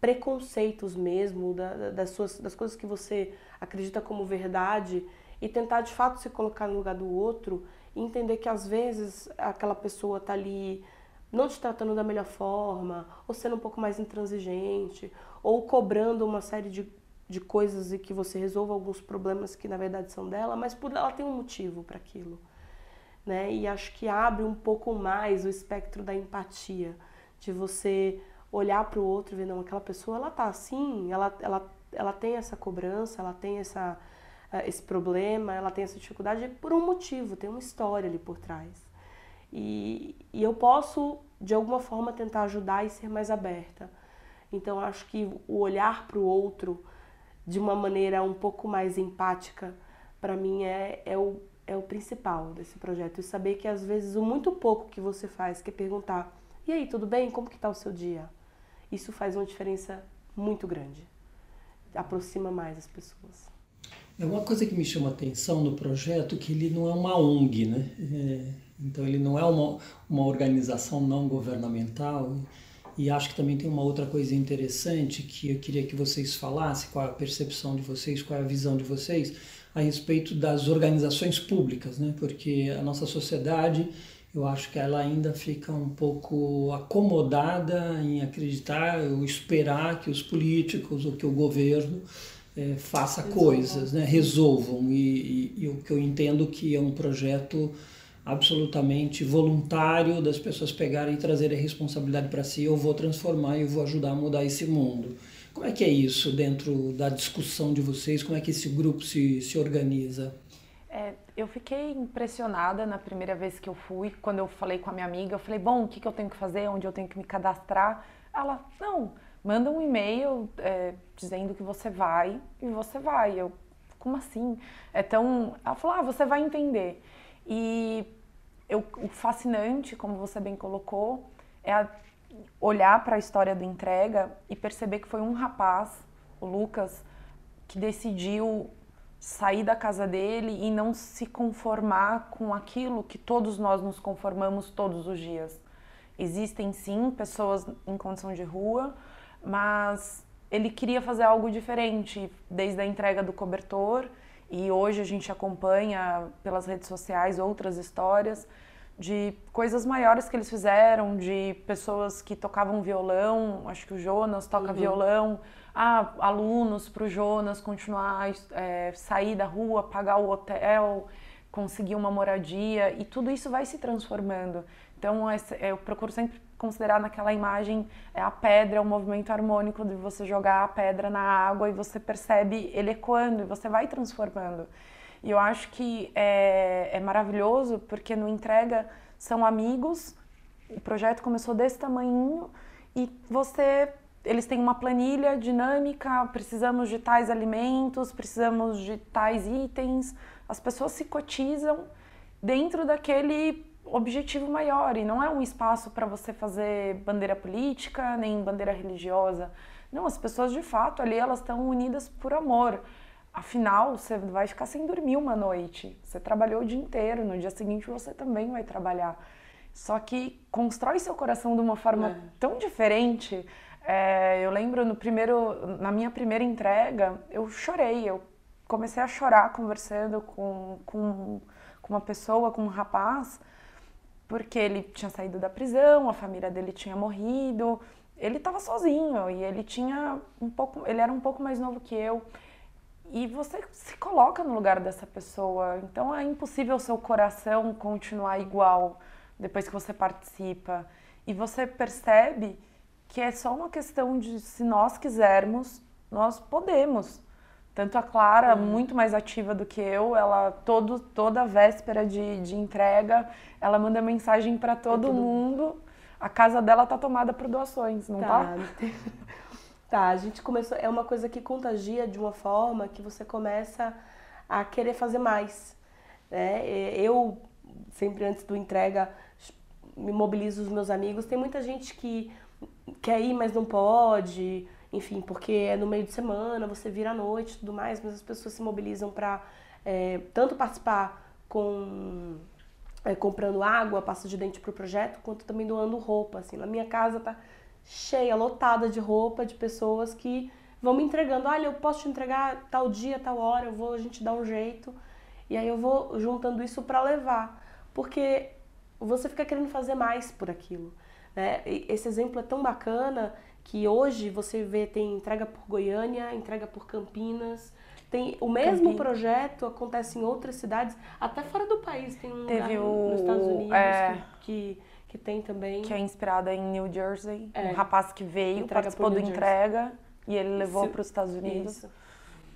preconceitos 0.00 0.96
mesmo, 0.96 1.54
da, 1.54 1.90
das, 1.90 2.10
suas, 2.10 2.40
das 2.40 2.54
coisas 2.54 2.76
que 2.76 2.84
você 2.84 3.32
acredita 3.60 4.00
como 4.00 4.26
verdade 4.26 5.06
e 5.40 5.48
tentar 5.48 5.82
de 5.82 5.92
fato 5.92 6.20
se 6.20 6.28
colocar 6.28 6.66
no 6.66 6.74
lugar 6.74 6.96
do 6.96 7.08
outro 7.08 7.64
e 7.94 8.00
entender 8.00 8.38
que 8.38 8.48
às 8.48 8.66
vezes 8.66 9.28
aquela 9.38 9.76
pessoa 9.76 10.18
está 10.18 10.32
ali 10.32 10.84
não 11.30 11.48
te 11.48 11.60
tratando 11.60 11.94
da 11.94 12.02
melhor 12.02 12.24
forma, 12.24 13.08
ou 13.26 13.34
sendo 13.34 13.56
um 13.56 13.58
pouco 13.58 13.80
mais 13.80 13.98
intransigente, 13.98 15.10
ou 15.42 15.62
cobrando 15.62 16.26
uma 16.26 16.40
série 16.40 16.68
de, 16.68 16.86
de 17.28 17.40
coisas 17.40 17.92
e 17.92 17.98
que 17.98 18.12
você 18.12 18.38
resolva 18.38 18.74
alguns 18.74 19.00
problemas 19.00 19.56
que 19.56 19.66
na 19.66 19.76
verdade 19.76 20.12
são 20.12 20.28
dela, 20.28 20.56
mas 20.56 20.74
por 20.74 20.90
ela 20.90 21.10
tem 21.12 21.24
um 21.24 21.32
motivo 21.32 21.82
para 21.82 21.96
aquilo. 21.96 22.38
Né? 23.24 23.52
E 23.52 23.66
acho 23.66 23.92
que 23.94 24.08
abre 24.08 24.44
um 24.44 24.54
pouco 24.54 24.94
mais 24.94 25.44
o 25.44 25.48
espectro 25.48 26.02
da 26.02 26.14
empatia, 26.14 26.96
de 27.38 27.52
você 27.52 28.20
olhar 28.50 28.84
para 28.90 29.00
o 29.00 29.04
outro 29.04 29.34
e 29.34 29.38
ver, 29.38 29.46
não, 29.46 29.60
aquela 29.60 29.80
pessoa 29.80 30.16
ela 30.16 30.30
tá 30.30 30.44
assim, 30.44 31.10
ela, 31.12 31.34
ela, 31.40 31.72
ela 31.92 32.12
tem 32.12 32.36
essa 32.36 32.56
cobrança, 32.56 33.22
ela 33.22 33.32
tem 33.32 33.58
essa, 33.58 33.98
eh, 34.52 34.68
esse 34.68 34.82
problema, 34.82 35.54
ela 35.54 35.70
tem 35.70 35.84
essa 35.84 35.98
dificuldade 35.98 36.46
por 36.60 36.72
um 36.72 36.84
motivo, 36.84 37.36
tem 37.36 37.48
uma 37.48 37.58
história 37.58 38.08
ali 38.08 38.18
por 38.18 38.38
trás. 38.38 38.86
E, 39.52 40.16
e 40.32 40.42
eu 40.42 40.54
posso, 40.54 41.18
de 41.40 41.54
alguma 41.54 41.80
forma, 41.80 42.12
tentar 42.12 42.42
ajudar 42.42 42.84
e 42.84 42.90
ser 42.90 43.08
mais 43.08 43.30
aberta. 43.30 43.90
Então, 44.52 44.78
acho 44.80 45.06
que 45.06 45.30
o 45.48 45.60
olhar 45.60 46.06
para 46.06 46.18
o 46.18 46.24
outro 46.24 46.84
de 47.46 47.58
uma 47.58 47.74
maneira 47.74 48.22
um 48.22 48.34
pouco 48.34 48.68
mais 48.68 48.96
empática, 48.98 49.74
para 50.20 50.36
mim, 50.36 50.64
é, 50.64 51.02
é, 51.04 51.18
o, 51.18 51.40
é 51.66 51.76
o 51.76 51.82
principal 51.82 52.52
desse 52.52 52.78
projeto. 52.78 53.20
E 53.20 53.22
saber 53.22 53.56
que, 53.56 53.68
às 53.68 53.84
vezes, 53.84 54.16
o 54.16 54.22
muito 54.22 54.52
pouco 54.52 54.88
que 54.88 55.00
você 55.00 55.28
faz, 55.28 55.62
que 55.62 55.70
é 55.70 55.72
perguntar, 55.72 56.36
e 56.66 56.72
aí, 56.72 56.86
tudo 56.86 57.06
bem? 57.06 57.30
Como 57.30 57.48
que 57.48 57.56
está 57.56 57.68
o 57.68 57.74
seu 57.74 57.92
dia? 57.92 58.28
Isso 58.90 59.12
faz 59.12 59.34
uma 59.34 59.44
diferença 59.44 60.04
muito 60.36 60.66
grande. 60.66 61.06
Aproxima 61.94 62.50
mais 62.50 62.78
as 62.78 62.86
pessoas. 62.86 63.50
É 64.18 64.24
uma 64.24 64.42
coisa 64.42 64.64
que 64.64 64.74
me 64.74 64.84
chama 64.84 65.08
a 65.08 65.12
atenção 65.12 65.64
no 65.64 65.74
projeto 65.74 66.36
que 66.36 66.52
ele 66.52 66.70
não 66.70 66.88
é 66.88 66.94
uma 66.94 67.18
ONG, 67.18 67.66
né? 67.66 67.90
É, 67.98 68.52
então 68.80 69.06
ele 69.06 69.18
não 69.18 69.38
é 69.38 69.44
uma, 69.44 69.78
uma 70.08 70.26
organização 70.26 71.00
não 71.00 71.26
governamental 71.26 72.36
e 72.96 73.08
acho 73.08 73.30
que 73.30 73.34
também 73.34 73.56
tem 73.56 73.68
uma 73.68 73.82
outra 73.82 74.06
coisa 74.06 74.34
interessante 74.34 75.22
que 75.22 75.50
eu 75.50 75.58
queria 75.58 75.86
que 75.86 75.96
vocês 75.96 76.34
falassem, 76.34 76.90
qual 76.92 77.06
é 77.06 77.08
a 77.08 77.12
percepção 77.12 77.74
de 77.74 77.82
vocês, 77.82 78.22
qual 78.22 78.38
é 78.38 78.42
a 78.42 78.46
visão 78.46 78.76
de 78.76 78.84
vocês 78.84 79.34
a 79.74 79.80
respeito 79.80 80.34
das 80.34 80.68
organizações 80.68 81.38
públicas, 81.38 81.98
né? 81.98 82.14
Porque 82.18 82.72
a 82.78 82.82
nossa 82.82 83.06
sociedade, 83.06 83.88
eu 84.34 84.46
acho 84.46 84.70
que 84.70 84.78
ela 84.78 85.00
ainda 85.00 85.32
fica 85.32 85.72
um 85.72 85.88
pouco 85.88 86.72
acomodada 86.72 88.00
em 88.02 88.20
acreditar 88.20 89.00
ou 89.00 89.24
esperar 89.24 90.00
que 90.00 90.10
os 90.10 90.22
políticos 90.22 91.04
ou 91.04 91.12
que 91.12 91.24
o 91.24 91.30
governo 91.30 92.02
é, 92.56 92.74
faça 92.76 93.22
resolvam. 93.22 93.44
coisas, 93.44 93.92
né? 93.92 94.04
resolvam. 94.04 94.90
E, 94.90 94.94
e, 94.94 95.54
e, 95.64 95.68
o 95.68 95.76
que 95.76 95.90
eu 95.90 95.98
entendo 95.98 96.46
que 96.46 96.76
é 96.76 96.80
um 96.80 96.90
projeto 96.90 97.72
absolutamente 98.24 99.24
voluntário 99.24 100.22
das 100.22 100.38
pessoas 100.38 100.70
pegarem 100.70 101.14
e 101.14 101.16
trazerem 101.16 101.58
a 101.58 101.60
responsabilidade 101.60 102.28
para 102.28 102.44
si. 102.44 102.62
Eu 102.62 102.76
vou 102.76 102.94
transformar, 102.94 103.58
eu 103.58 103.66
vou 103.66 103.82
ajudar 103.82 104.10
a 104.10 104.14
mudar 104.14 104.44
esse 104.44 104.64
mundo. 104.64 105.16
Como 105.52 105.66
é 105.66 105.72
que 105.72 105.84
é 105.84 105.88
isso 105.88 106.34
dentro 106.34 106.92
da 106.92 107.08
discussão 107.08 107.72
de 107.72 107.80
vocês? 107.80 108.22
Como 108.22 108.36
é 108.36 108.40
que 108.40 108.50
esse 108.50 108.68
grupo 108.68 109.02
se, 109.02 109.40
se 109.42 109.58
organiza? 109.58 110.34
É, 110.88 111.14
eu 111.36 111.46
fiquei 111.46 111.90
impressionada 111.92 112.86
na 112.86 112.98
primeira 112.98 113.34
vez 113.34 113.58
que 113.58 113.68
eu 113.68 113.74
fui, 113.74 114.10
quando 114.22 114.38
eu 114.38 114.48
falei 114.48 114.78
com 114.78 114.90
a 114.90 114.92
minha 114.92 115.06
amiga, 115.06 115.34
eu 115.34 115.38
falei, 115.38 115.58
bom, 115.58 115.84
o 115.84 115.88
que, 115.88 116.00
que 116.00 116.08
eu 116.08 116.12
tenho 116.12 116.28
que 116.28 116.36
fazer, 116.36 116.68
onde 116.68 116.86
eu 116.86 116.92
tenho 116.92 117.08
que 117.08 117.18
me 117.18 117.24
cadastrar? 117.24 118.06
Ela, 118.34 118.64
não, 118.80 119.12
manda 119.44 119.70
um 119.70 119.80
e-mail 119.80 120.48
é, 120.58 120.94
dizendo 121.16 121.54
que 121.54 121.62
você 121.62 121.90
vai 121.90 122.40
e 122.60 122.68
você 122.68 122.98
vai. 122.98 123.38
Eu, 123.38 123.52
como 123.98 124.16
assim? 124.16 124.58
É 124.92 125.02
tão... 125.02 125.54
Ela 125.64 125.74
falou, 125.74 125.96
ah, 125.96 126.02
você 126.02 126.24
vai 126.24 126.42
entender. 126.42 127.02
E 127.46 128.04
eu, 128.68 128.84
o 128.96 129.08
fascinante, 129.08 129.96
como 129.96 130.16
você 130.16 130.40
bem 130.40 130.56
colocou, 130.56 131.30
é 131.62 131.86
olhar 132.60 133.04
para 133.04 133.16
a 133.16 133.18
história 133.18 133.54
do 133.54 133.64
entrega 133.64 134.30
e 134.48 134.56
perceber 134.56 135.00
que 135.00 135.08
foi 135.08 135.20
um 135.20 135.32
rapaz, 135.32 135.90
o 136.40 136.46
Lucas, 136.46 137.04
que 137.68 137.78
decidiu 137.78 138.70
sair 139.18 139.62
da 139.62 139.76
casa 139.76 140.06
dele 140.06 140.64
e 140.64 140.70
não 140.70 140.92
se 140.92 141.26
conformar 141.26 142.28
com 142.30 142.52
aquilo 142.52 143.04
que 143.04 143.16
todos 143.16 143.58
nós 143.58 143.80
nos 143.80 144.00
conformamos 144.00 144.70
todos 144.70 145.06
os 145.06 145.18
dias. 145.18 145.60
Existem 146.18 146.72
sim 146.72 147.10
pessoas 147.10 147.66
em 147.86 147.96
condição 147.96 148.34
de 148.34 148.42
rua, 148.42 148.94
mas 149.44 150.24
ele 150.50 150.70
queria 150.70 151.00
fazer 151.00 151.22
algo 151.22 151.50
diferente, 151.50 152.30
desde 152.50 152.80
a 152.80 152.86
entrega 152.86 153.22
do 153.22 153.32
cobertor 153.32 154.08
e 154.50 154.70
hoje 154.70 155.00
a 155.00 155.04
gente 155.04 155.32
acompanha 155.32 156.28
pelas 156.42 156.66
redes 156.66 156.86
sociais 156.86 157.38
outras 157.38 157.78
histórias 157.78 158.46
de 159.02 159.34
coisas 159.52 159.84
maiores 159.84 160.28
que 160.28 160.36
eles 160.36 160.48
fizeram, 160.48 161.16
de 161.16 161.56
pessoas 161.66 162.22
que 162.22 162.36
tocavam 162.36 162.80
violão, 162.82 163.64
acho 163.66 163.84
que 163.84 163.94
o 163.94 163.98
Jonas 163.98 164.46
toca 164.46 164.68
uhum. 164.68 164.78
violão, 164.78 165.40
ah, 165.74 166.12
alunos 166.20 166.88
para 166.88 167.02
o 167.02 167.08
Jonas 167.08 167.60
continuar, 167.60 168.30
é, 168.52 168.92
sair 168.94 169.34
da 169.34 169.44
rua, 169.44 169.82
pagar 169.82 170.18
o 170.18 170.30
hotel, 170.30 171.08
conseguir 171.50 171.96
uma 171.96 172.12
moradia, 172.12 172.92
e 172.92 173.04
tudo 173.04 173.28
isso 173.28 173.50
vai 173.50 173.66
se 173.66 173.76
transformando. 173.76 174.64
Então, 174.96 175.26
eu 175.60 175.76
procuro 175.76 176.12
sempre 176.12 176.40
considerar 176.56 177.00
naquela 177.00 177.32
imagem 177.32 177.88
é 178.14 178.22
a 178.22 178.30
pedra, 178.30 178.80
o 178.80 178.84
movimento 178.84 179.30
harmônico 179.30 179.84
de 179.84 179.96
você 179.96 180.24
jogar 180.24 180.62
a 180.62 180.68
pedra 180.68 181.10
na 181.10 181.20
água 181.20 181.68
e 181.68 181.72
você 181.72 181.98
percebe 181.98 182.70
ele 182.72 182.92
ecoando 182.92 183.42
e 183.42 183.44
você 183.44 183.68
vai 183.68 183.88
transformando. 183.88 184.68
E 185.22 185.30
eu 185.30 185.38
acho 185.38 185.70
que 185.70 186.10
é, 186.14 186.90
é 186.92 187.00
maravilhoso 187.00 187.78
porque 187.78 188.16
no 188.16 188.28
Entrega 188.28 188.88
são 189.18 189.46
amigos, 189.46 190.16
o 190.68 190.80
projeto 190.80 191.22
começou 191.22 191.54
desse 191.54 191.78
tamanho 191.78 192.50
e 192.94 193.08
você 193.30 193.92
eles 194.24 194.46
têm 194.46 194.60
uma 194.60 194.76
planilha 194.76 195.36
dinâmica, 195.36 196.24
precisamos 196.26 196.88
de 196.88 196.98
tais 196.98 197.28
alimentos, 197.28 198.12
precisamos 198.12 198.78
de 198.78 198.96
tais 198.96 199.48
itens, 199.48 200.14
as 200.48 200.60
pessoas 200.60 200.92
se 200.92 201.04
cotizam 201.04 201.86
dentro 202.40 202.84
daquele 202.86 203.66
objetivo 203.84 204.50
maior 204.50 204.96
e 204.96 205.04
não 205.04 205.22
é 205.22 205.28
um 205.28 205.42
espaço 205.42 205.90
para 205.90 206.06
você 206.06 206.32
fazer 206.32 206.94
bandeira 206.96 207.34
política 207.34 208.16
nem 208.16 208.42
bandeira 208.42 208.72
religiosa. 208.72 209.50
Não, 209.90 210.06
as 210.06 210.16
pessoas 210.16 210.52
de 210.52 210.62
fato 210.62 211.02
ali 211.02 211.16
elas 211.16 211.40
estão 211.40 211.68
unidas 211.68 212.08
por 212.08 212.32
amor. 212.32 212.80
Afinal, 213.32 213.96
você 213.96 214.18
vai 214.18 214.46
ficar 214.46 214.66
sem 214.66 214.86
dormir 214.86 215.16
uma 215.16 215.34
noite. 215.34 215.98
Você 216.02 216.20
trabalhou 216.20 216.62
o 216.62 216.64
dia 216.64 216.78
inteiro, 216.78 217.24
no 217.24 217.38
dia 217.38 217.50
seguinte 217.50 217.88
você 217.88 218.12
também 218.12 218.50
vai 218.50 218.62
trabalhar. 218.62 219.18
Só 219.72 219.98
que 219.98 220.44
constrói 220.50 220.98
seu 220.98 221.14
coração 221.14 221.54
de 221.54 221.62
uma 221.62 221.76
forma 221.76 222.10
é. 222.10 222.20
tão 222.38 222.58
diferente. 222.58 223.46
É, 223.84 224.42
eu 224.42 224.50
lembro 224.50 224.84
no 224.84 224.94
primeiro, 224.94 225.78
na 225.78 225.90
minha 225.90 226.10
primeira 226.10 226.44
entrega, 226.44 227.20
eu 227.30 227.48
chorei. 227.48 228.08
Eu 228.08 228.22
comecei 228.68 229.02
a 229.02 229.06
chorar 229.06 229.50
conversando 229.52 230.20
com, 230.20 230.78
com, 230.84 231.40
com 231.80 231.94
uma 231.94 232.00
pessoa, 232.00 232.50
com 232.50 232.62
um 232.62 232.68
rapaz, 232.68 233.40
porque 234.28 234.58
ele 234.58 234.82
tinha 234.82 235.10
saído 235.10 235.38
da 235.38 235.48
prisão, 235.48 236.08
a 236.08 236.12
família 236.12 236.50
dele 236.50 236.72
tinha 236.72 236.94
morrido, 236.94 237.80
ele 238.16 238.36
estava 238.36 238.60
sozinho 238.60 239.30
e 239.30 239.42
ele 239.42 239.64
tinha 239.64 240.20
um 240.40 240.48
pouco, 240.48 240.84
ele 240.86 241.00
era 241.00 241.12
um 241.12 241.20
pouco 241.20 241.42
mais 241.42 241.58
novo 241.58 241.80
que 241.80 241.94
eu. 241.94 242.22
E 243.12 243.26
você 243.26 243.62
se 243.70 243.96
coloca 243.98 244.42
no 244.42 244.54
lugar 244.54 244.80
dessa 244.80 245.06
pessoa. 245.06 245.78
Então 245.84 246.14
é 246.14 246.24
impossível 246.24 246.76
o 246.76 246.80
seu 246.80 246.96
coração 246.96 247.74
continuar 247.74 248.40
igual 248.40 248.98
depois 249.38 249.66
que 249.66 249.72
você 249.72 249.92
participa. 249.92 250.86
E 251.26 251.34
você 251.34 251.66
percebe 251.66 252.58
que 253.08 253.20
é 253.20 253.30
só 253.30 253.54
uma 253.54 253.68
questão 253.68 254.18
de 254.18 254.40
se 254.40 254.64
nós 254.64 254.96
quisermos, 254.96 255.82
nós 256.10 256.40
podemos. 256.40 257.20
Tanto 257.74 257.96
a 257.98 258.02
Clara, 258.02 258.56
uhum. 258.56 258.62
muito 258.62 258.94
mais 258.94 259.12
ativa 259.12 259.54
do 259.54 259.66
que 259.66 259.80
eu, 259.80 260.16
ela 260.16 260.50
todo, 260.50 260.98
toda 260.98 261.44
véspera 261.44 262.06
de, 262.06 262.40
de 262.40 262.54
entrega, 262.54 263.28
ela 263.60 263.78
manda 263.78 264.00
mensagem 264.00 264.56
para 264.56 264.74
todo 264.74 265.12
mundo. 265.12 265.80
A 266.18 266.28
casa 266.28 266.62
dela 266.62 266.86
tá 266.86 266.96
tomada 266.96 267.32
por 267.32 267.48
doações, 267.48 268.08
não 268.08 268.20
tá? 268.20 268.56
Tá, 268.78 268.86
tá 269.92 270.08
a 270.08 270.16
gente 270.16 270.40
começou, 270.40 270.76
é 270.78 270.88
uma 270.88 271.04
coisa 271.04 271.28
que 271.28 271.40
contagia 271.40 272.08
de 272.08 272.18
uma 272.18 272.32
forma 272.32 272.88
que 272.88 273.02
você 273.02 273.24
começa 273.24 273.94
a 274.48 274.64
querer 274.64 274.94
fazer 274.94 275.18
mais. 275.18 275.76
Né? 276.30 276.66
Eu, 276.96 277.36
sempre 277.90 278.24
antes 278.24 278.42
do 278.44 278.56
entrega, 278.56 279.10
me 279.94 280.10
mobilizo 280.10 280.62
os 280.62 280.68
meus 280.68 280.88
amigos. 280.88 281.26
Tem 281.26 281.36
muita 281.36 281.60
gente 281.60 281.94
que 281.94 282.32
quer 283.02 283.20
ir, 283.20 283.34
mas 283.34 283.52
não 283.52 283.66
pode, 283.66 284.66
enfim, 284.90 285.20
porque 285.20 285.52
é 285.52 285.76
no 285.76 285.86
meio 285.86 286.04
de 286.04 286.12
semana, 286.12 286.66
você 286.66 286.90
vira 286.90 287.10
à 287.10 287.14
noite 287.14 287.54
e 287.54 287.58
tudo 287.58 287.74
mais, 287.74 288.02
mas 288.02 288.14
as 288.14 288.22
pessoas 288.22 288.54
se 288.54 288.62
mobilizam 288.62 289.10
para 289.10 289.44
é, 289.84 290.20
tanto 290.32 290.54
participar 290.54 291.34
com 291.50 292.38
é, 293.04 293.14
comprando 293.14 293.62
água, 293.62 294.00
pasta 294.00 294.26
de 294.26 294.38
dente 294.38 294.58
para 294.58 294.70
o 294.70 294.72
projeto, 294.72 295.20
quanto 295.22 295.44
também 295.44 295.66
doando 295.66 295.98
roupa. 295.98 296.38
Assim, 296.38 296.56
na 296.56 296.66
minha 296.66 296.86
casa 296.86 297.20
tá 297.20 297.36
cheia, 297.84 298.34
lotada 298.34 298.88
de 298.88 299.00
roupa 299.00 299.44
de 299.44 299.54
pessoas 299.54 300.14
que 300.14 300.50
vão 300.80 300.94
me 300.94 301.02
entregando. 301.02 301.48
Olha, 301.48 301.66
eu 301.66 301.74
posso 301.74 302.02
te 302.02 302.08
entregar 302.08 302.68
tal 302.70 302.90
dia, 302.90 303.18
tal 303.18 303.38
hora, 303.38 303.66
eu 303.66 303.72
vou, 303.72 303.92
a 303.92 303.98
gente 303.98 304.22
dá 304.22 304.32
um 304.32 304.44
jeito. 304.44 304.94
E 305.48 305.56
aí 305.56 305.68
eu 305.68 305.76
vou 305.76 306.18
juntando 306.18 306.62
isso 306.62 306.82
para 306.82 307.02
levar, 307.02 307.62
porque 307.92 308.50
você 308.98 309.28
fica 309.28 309.44
querendo 309.44 309.68
fazer 309.68 309.94
mais 309.94 310.32
por 310.32 310.50
aquilo. 310.50 310.94
Né? 311.34 311.62
Esse 311.64 312.08
exemplo 312.08 312.40
é 312.40 312.42
tão 312.42 312.62
bacana 312.62 313.34
que 313.64 313.86
hoje 313.86 314.30
você 314.30 314.62
vê 314.64 314.86
tem 314.86 315.14
entrega 315.14 315.46
por 315.46 315.62
Goiânia, 315.68 316.34
entrega 316.34 316.66
por 316.66 316.86
Campinas, 316.86 317.72
tem 318.10 318.36
o 318.40 318.48
mesmo 318.48 318.94
projeto 318.94 319.64
acontece 319.64 320.18
em 320.18 320.22
outras 320.22 320.56
cidades, 320.56 320.96
até 321.18 321.42
fora 321.42 321.66
do 321.66 321.78
país 321.78 322.14
tem 322.16 322.30
um 322.30 322.46
Teve 322.46 322.76
lugar 322.76 322.90
o, 322.90 323.10
nos 323.10 323.20
Estados 323.20 323.46
Unidos 323.46 323.72
é, 323.72 324.18
que, 324.40 324.74
que, 324.74 324.82
que, 325.12 325.18
tem 325.18 325.42
também 325.42 325.82
que 325.82 325.92
é 325.92 325.98
inspirada 325.98 326.54
em 326.54 326.62
New 326.70 326.90
Jersey, 326.90 327.50
é, 327.52 327.68
um 327.68 327.74
rapaz 327.74 328.14
que 328.14 328.24
veio 328.24 328.60
entrega 328.60 328.74
participou 328.74 329.10
do 329.10 329.18
entrega 329.18 329.92
e 330.26 330.34
ele 330.34 330.56
levou 330.56 330.88
para 330.88 331.02
os 331.02 331.06
Estados 331.06 331.34
Unidos. 331.34 331.76
Isso. 331.76 331.90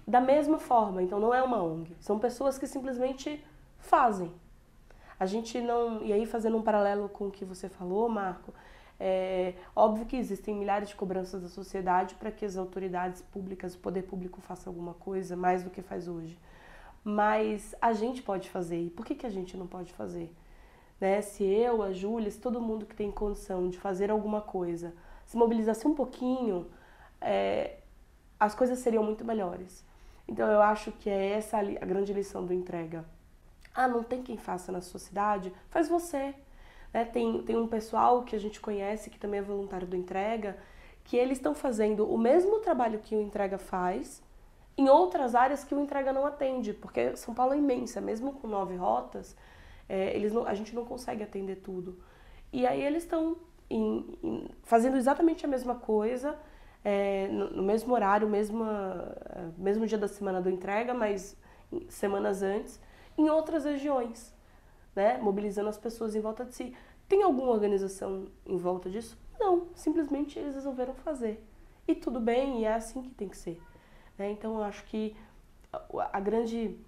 Da 0.07 0.23
mesma 0.23 0.59
forma, 0.59 1.03
então 1.03 1.21
não 1.21 1.35
é 1.35 1.43
uma 1.43 1.63
ONG, 1.63 1.95
são 2.01 2.19
pessoas 2.19 2.57
que 2.57 2.67
simplesmente 2.67 3.45
fazem. 3.79 4.33
A 5.21 5.27
gente 5.27 5.61
não. 5.61 6.03
E 6.03 6.15
aí, 6.15 6.25
fazendo 6.25 6.57
um 6.57 6.63
paralelo 6.63 7.11
com 7.11 7.27
o 7.27 7.31
que 7.31 7.45
você 7.45 7.69
falou, 7.69 8.09
Marco, 8.09 8.55
é 8.99 9.53
óbvio 9.75 10.07
que 10.07 10.17
existem 10.17 10.55
milhares 10.55 10.89
de 10.89 10.97
cobranças 10.97 11.43
da 11.43 11.49
sociedade 11.49 12.15
para 12.15 12.31
que 12.31 12.45
as 12.45 12.57
autoridades 12.57 13.21
públicas, 13.21 13.75
o 13.75 13.79
poder 13.79 14.03
público 14.03 14.41
faça 14.41 14.71
alguma 14.71 14.95
coisa 14.95 15.37
mais 15.37 15.63
do 15.63 15.69
que 15.69 15.83
faz 15.83 16.09
hoje. 16.09 16.39
Mas 17.05 17.75
a 17.83 17.93
gente 17.93 18.23
pode 18.23 18.49
fazer. 18.49 18.81
E 18.81 18.89
por 18.89 19.05
que, 19.05 19.15
que 19.15 19.27
a 19.27 19.31
gente 19.31 19.59
não 19.59 19.67
pode 19.67 19.93
fazer? 19.93 20.35
Né? 21.01 21.23
Se 21.23 21.45
eu, 21.45 21.83
a 21.83 21.93
Júlia, 21.93 22.31
se 22.31 22.39
todo 22.39 22.61
mundo 22.61 22.87
que 22.87 22.95
tem 22.95 23.11
condição 23.11 23.69
de 23.69 23.79
fazer 23.79 24.11
alguma 24.11 24.41
coisa 24.41 24.95
se 25.25 25.37
mobilizasse 25.37 25.87
um 25.87 25.95
pouquinho, 25.95 26.69
é, 27.21 27.79
as 28.39 28.55
coisas 28.55 28.79
seriam 28.79 29.03
muito 29.03 29.25
melhores. 29.25 29.85
Então 30.29 30.49
eu 30.49 30.63
acho 30.63 30.93
que 30.93 31.11
é 31.11 31.33
essa 31.33 31.59
a 31.59 31.63
grande 31.63 32.13
lição 32.13 32.45
do 32.45 32.53
entrega 32.53 33.05
ah, 33.77 33.87
não 33.87 34.03
tem 34.03 34.23
quem 34.23 34.39
faça 34.39 34.73
na 34.73 34.81
sua 34.81 34.99
cidade? 34.99 35.53
Faz 35.69 35.89
você. 35.89 36.35
Né? 36.93 37.05
Tem, 37.05 37.43
tem 37.43 37.57
um 37.57 37.69
pessoal 37.69 38.23
que 38.23 38.35
a 38.35 38.39
gente 38.39 38.59
conhece, 38.59 39.11
que 39.11 39.19
também 39.19 39.41
é 39.41 39.43
voluntário 39.43 39.87
do 39.87 39.95
Entrega, 39.95 40.57
que 41.05 41.17
eles 41.17 41.37
estão 41.37 41.55
fazendo 41.55 42.11
o 42.11 42.17
mesmo 42.17 42.59
trabalho 42.61 42.99
que 42.99 43.15
o 43.15 43.21
Entrega 43.21 43.59
faz 43.59 44.23
em 44.79 44.89
outras 44.89 45.35
áreas 45.35 45.63
que 45.63 45.75
o 45.75 45.81
Entrega 45.81 46.13
não 46.13 46.27
atende, 46.27 46.73
porque 46.73 47.17
São 47.17 47.35
Paulo 47.35 47.53
é 47.53 47.59
imensa, 47.59 48.01
mesmo 48.01 48.33
com 48.33 48.49
nove 48.49 48.77
rotas, 48.77 49.37
é, 49.89 50.15
eles 50.17 50.33
não, 50.33 50.47
a 50.47 50.55
gente 50.55 50.75
não 50.75 50.85
consegue 50.85 51.23
atender 51.23 51.57
tudo. 51.57 51.99
E 52.53 52.67
aí 52.67 52.83
eles 52.83 53.03
estão 53.03 53.37
fazendo 54.63 54.97
exatamente 54.97 55.45
a 55.45 55.49
mesma 55.49 55.75
coisa, 55.75 56.39
é, 56.85 57.27
no, 57.29 57.51
no, 57.51 57.63
mesmo 57.63 57.93
horário, 57.93 58.29
mesmo, 58.29 58.65
é, 58.65 59.51
mesmo 59.59 59.87
dia 59.87 59.99
da 59.99 60.07
semana 60.07 60.41
do 60.41 60.49
entrega, 60.49 60.95
mas 60.95 61.37
semanas 61.89 62.43
antes, 62.43 62.81
em 63.19 63.29
outras 63.29 63.65
regiões, 63.65 64.33
né? 64.95 65.19
mobilizando 65.19 65.69
as 65.69 65.79
pessoas 65.79 66.15
em 66.15 66.21
volta 66.21 66.45
de 66.45 66.55
si. 66.55 66.77
Tem 67.09 67.23
alguma 67.23 67.51
organização 67.51 68.29
em 68.45 68.57
volta 68.57 68.89
disso? 68.89 69.19
Não, 69.39 69.69
simplesmente 69.75 70.39
eles 70.39 70.55
resolveram 70.55 70.95
fazer. 70.95 71.45
E 71.89 71.95
tudo 71.95 72.21
bem, 72.21 72.61
e 72.61 72.65
é 72.65 72.75
assim 72.75 73.03
que 73.03 73.11
tem 73.11 73.29
que 73.29 73.37
ser. 73.37 73.61
Né? 74.19 74.31
Então 74.31 74.57
eu 74.57 74.63
acho 74.63 74.85
que 74.85 75.17
a 76.13 76.21
grande, 76.21 76.79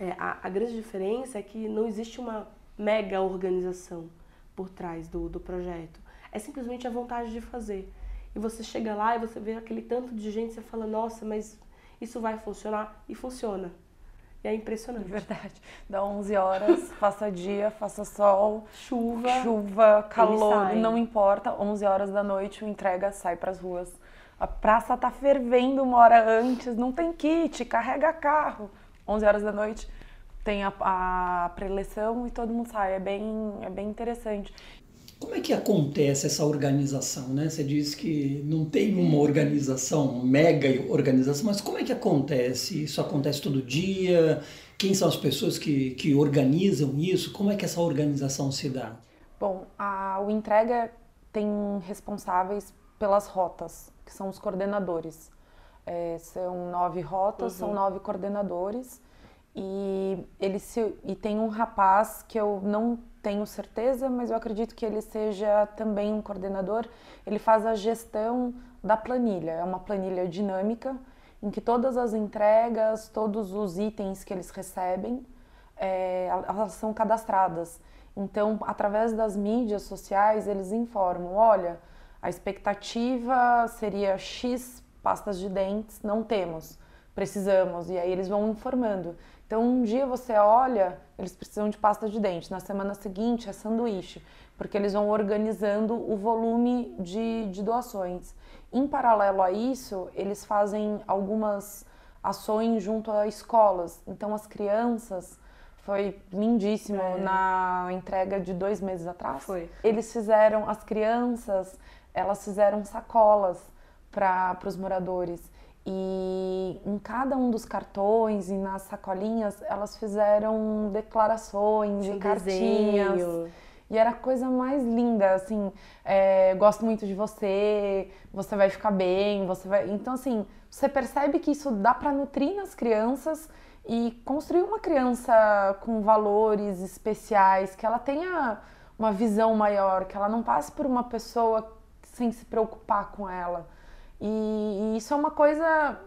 é, 0.00 0.16
a, 0.18 0.38
a, 0.42 0.48
grande 0.48 0.74
diferença 0.74 1.38
é 1.38 1.42
que 1.42 1.68
não 1.68 1.86
existe 1.86 2.18
uma 2.18 2.48
mega 2.76 3.20
organização 3.20 4.08
por 4.56 4.70
trás 4.70 5.06
do, 5.06 5.28
do 5.28 5.38
projeto. 5.38 6.00
É 6.32 6.38
simplesmente 6.38 6.86
a 6.86 6.90
vontade 6.90 7.30
de 7.30 7.40
fazer. 7.42 7.92
E 8.34 8.38
você 8.38 8.62
chega 8.62 8.94
lá 8.94 9.14
e 9.14 9.18
você 9.18 9.38
vê 9.38 9.54
aquele 9.54 9.82
tanto 9.82 10.14
de 10.14 10.30
gente, 10.30 10.54
você 10.54 10.62
fala, 10.62 10.86
nossa, 10.86 11.26
mas 11.26 11.58
isso 12.00 12.18
vai 12.18 12.38
funcionar? 12.38 13.04
E 13.06 13.14
funciona. 13.14 13.70
E 14.42 14.48
é 14.48 14.54
impressionante. 14.54 15.06
Verdade. 15.06 15.60
Dá 15.88 16.02
11 16.02 16.34
horas, 16.34 16.92
faça 16.98 17.30
dia, 17.30 17.70
faça 17.70 18.02
sol, 18.02 18.66
chuva, 18.72 19.42
chuva, 19.42 20.02
calor, 20.08 20.74
não 20.76 20.96
importa. 20.96 21.52
11 21.52 21.84
horas 21.84 22.10
da 22.10 22.22
noite 22.22 22.64
o 22.64 22.68
entrega 22.68 23.12
sai 23.12 23.36
para 23.36 23.50
as 23.50 23.58
ruas. 23.58 23.92
A 24.38 24.46
praça 24.46 24.96
tá 24.96 25.10
fervendo 25.10 25.82
uma 25.82 25.98
hora 25.98 26.26
antes, 26.40 26.74
não 26.74 26.90
tem 26.90 27.12
kit, 27.12 27.62
carrega 27.66 28.10
carro. 28.14 28.70
11 29.06 29.26
horas 29.26 29.42
da 29.42 29.52
noite 29.52 29.88
tem 30.44 30.62
a, 30.64 30.72
a 30.80 31.50
preleção 31.50 32.26
e 32.26 32.30
todo 32.30 32.52
mundo 32.52 32.70
sai. 32.70 32.94
É 32.94 33.00
bem, 33.00 33.24
é 33.62 33.70
bem 33.70 33.88
interessante. 33.88 34.52
Como 35.18 35.34
é 35.34 35.40
que 35.40 35.52
acontece 35.52 36.26
essa 36.26 36.46
organização, 36.46 37.28
né? 37.28 37.50
Você 37.50 37.62
diz 37.62 37.94
que 37.94 38.42
não 38.46 38.64
tem 38.64 38.96
uma 38.96 39.18
organização, 39.18 40.24
mega 40.24 40.90
organização, 40.90 41.44
mas 41.44 41.60
como 41.60 41.76
é 41.76 41.84
que 41.84 41.92
acontece? 41.92 42.84
Isso 42.84 43.02
acontece 43.02 43.42
todo 43.42 43.60
dia? 43.60 44.42
Quem 44.78 44.94
são 44.94 45.06
as 45.06 45.16
pessoas 45.16 45.58
que, 45.58 45.90
que 45.90 46.14
organizam 46.14 46.98
isso? 46.98 47.32
Como 47.32 47.50
é 47.50 47.54
que 47.54 47.66
essa 47.66 47.82
organização 47.82 48.50
se 48.50 48.70
dá? 48.70 48.96
Bom, 49.38 49.66
a, 49.78 50.18
o 50.26 50.30
Entrega 50.30 50.90
tem 51.30 51.46
responsáveis 51.86 52.72
pelas 52.98 53.26
rotas, 53.26 53.92
que 54.06 54.12
são 54.12 54.28
os 54.28 54.38
coordenadores. 54.38 55.30
É, 55.92 56.18
são 56.18 56.70
nove 56.70 57.00
rotas, 57.00 57.54
uhum. 57.54 57.58
são 57.58 57.74
nove 57.74 57.98
coordenadores. 57.98 59.02
E, 59.56 60.24
ele 60.38 60.60
se, 60.60 60.94
e 61.02 61.16
tem 61.16 61.40
um 61.40 61.48
rapaz 61.48 62.24
que 62.28 62.38
eu 62.38 62.60
não 62.62 62.96
tenho 63.20 63.44
certeza, 63.44 64.08
mas 64.08 64.30
eu 64.30 64.36
acredito 64.36 64.72
que 64.76 64.86
ele 64.86 65.02
seja 65.02 65.66
também 65.76 66.12
um 66.14 66.22
coordenador. 66.22 66.86
Ele 67.26 67.40
faz 67.40 67.66
a 67.66 67.74
gestão 67.74 68.54
da 68.84 68.96
planilha, 68.96 69.50
é 69.50 69.64
uma 69.64 69.80
planilha 69.80 70.28
dinâmica 70.28 70.96
em 71.42 71.50
que 71.50 71.60
todas 71.60 71.96
as 71.96 72.14
entregas, 72.14 73.08
todos 73.08 73.52
os 73.52 73.76
itens 73.76 74.22
que 74.22 74.32
eles 74.32 74.50
recebem, 74.50 75.26
é, 75.76 76.28
elas 76.46 76.74
são 76.74 76.94
cadastradas. 76.94 77.80
Então, 78.16 78.60
através 78.62 79.12
das 79.12 79.36
mídias 79.36 79.82
sociais, 79.82 80.46
eles 80.46 80.70
informam: 80.70 81.34
olha, 81.34 81.80
a 82.22 82.30
expectativa 82.30 83.66
seria 83.66 84.16
X 84.16 84.84
pastas 85.02 85.38
de 85.38 85.48
dentes, 85.48 86.00
não 86.02 86.22
temos, 86.22 86.78
precisamos. 87.14 87.90
E 87.90 87.98
aí 87.98 88.10
eles 88.10 88.28
vão 88.28 88.48
informando. 88.50 89.16
Então, 89.46 89.62
um 89.62 89.82
dia 89.82 90.06
você 90.06 90.34
olha, 90.34 90.98
eles 91.18 91.34
precisam 91.34 91.68
de 91.68 91.76
pasta 91.76 92.08
de 92.08 92.20
dente, 92.20 92.50
na 92.50 92.60
semana 92.60 92.94
seguinte 92.94 93.48
é 93.50 93.52
sanduíche, 93.52 94.24
porque 94.56 94.76
eles 94.76 94.92
vão 94.92 95.08
organizando 95.08 95.94
o 95.94 96.16
volume 96.16 96.94
de, 96.98 97.48
de 97.50 97.62
doações. 97.62 98.34
Em 98.72 98.86
paralelo 98.86 99.42
a 99.42 99.50
isso, 99.50 100.08
eles 100.14 100.44
fazem 100.44 101.00
algumas 101.06 101.84
ações 102.22 102.82
junto 102.82 103.10
a 103.10 103.26
escolas. 103.26 104.00
Então, 104.06 104.32
as 104.32 104.46
crianças, 104.46 105.36
foi 105.82 106.16
lindíssimo 106.32 107.02
é. 107.02 107.18
na 107.18 107.88
entrega 107.90 108.38
de 108.38 108.52
dois 108.52 108.80
meses 108.80 109.06
atrás. 109.06 109.42
Foi. 109.42 109.70
Eles 109.82 110.12
fizeram, 110.12 110.68
as 110.68 110.84
crianças, 110.84 111.78
elas 112.14 112.44
fizeram 112.44 112.84
sacolas 112.84 113.58
para 114.10 114.58
os 114.66 114.76
moradores. 114.76 115.40
E 115.86 116.80
em 116.84 116.98
cada 116.98 117.36
um 117.36 117.50
dos 117.50 117.64
cartões 117.64 118.50
e 118.50 118.54
nas 118.54 118.82
sacolinhas, 118.82 119.62
elas 119.62 119.96
fizeram 119.96 120.90
declarações 120.92 122.06
e 122.06 122.18
cartinhas. 122.18 123.12
Desenho. 123.14 123.50
E 123.90 123.98
era 123.98 124.10
a 124.10 124.14
coisa 124.14 124.48
mais 124.48 124.84
linda, 124.84 125.34
assim, 125.34 125.72
é, 126.04 126.54
gosto 126.54 126.84
muito 126.84 127.04
de 127.04 127.12
você, 127.12 128.08
você 128.32 128.54
vai 128.54 128.70
ficar 128.70 128.92
bem, 128.92 129.46
você 129.46 129.66
vai. 129.66 129.90
Então, 129.90 130.14
assim, 130.14 130.46
você 130.70 130.88
percebe 130.88 131.40
que 131.40 131.50
isso 131.50 131.72
dá 131.72 131.92
para 131.92 132.12
nutrir 132.12 132.54
nas 132.54 132.72
crianças 132.72 133.48
e 133.84 134.12
construir 134.24 134.62
uma 134.62 134.78
criança 134.78 135.76
com 135.80 136.02
valores 136.02 136.80
especiais, 136.80 137.74
que 137.74 137.84
ela 137.84 137.98
tenha 137.98 138.60
uma 138.96 139.10
visão 139.10 139.56
maior, 139.56 140.04
que 140.04 140.16
ela 140.16 140.28
não 140.28 140.42
passe 140.42 140.70
por 140.70 140.86
uma 140.86 141.02
pessoa 141.02 141.76
sem 142.02 142.30
se 142.30 142.44
preocupar 142.44 143.10
com 143.10 143.28
ela. 143.28 143.66
E, 144.20 144.26
e 144.94 144.96
isso 144.96 145.14
é 145.14 145.16
uma 145.16 145.30
coisa 145.30 145.98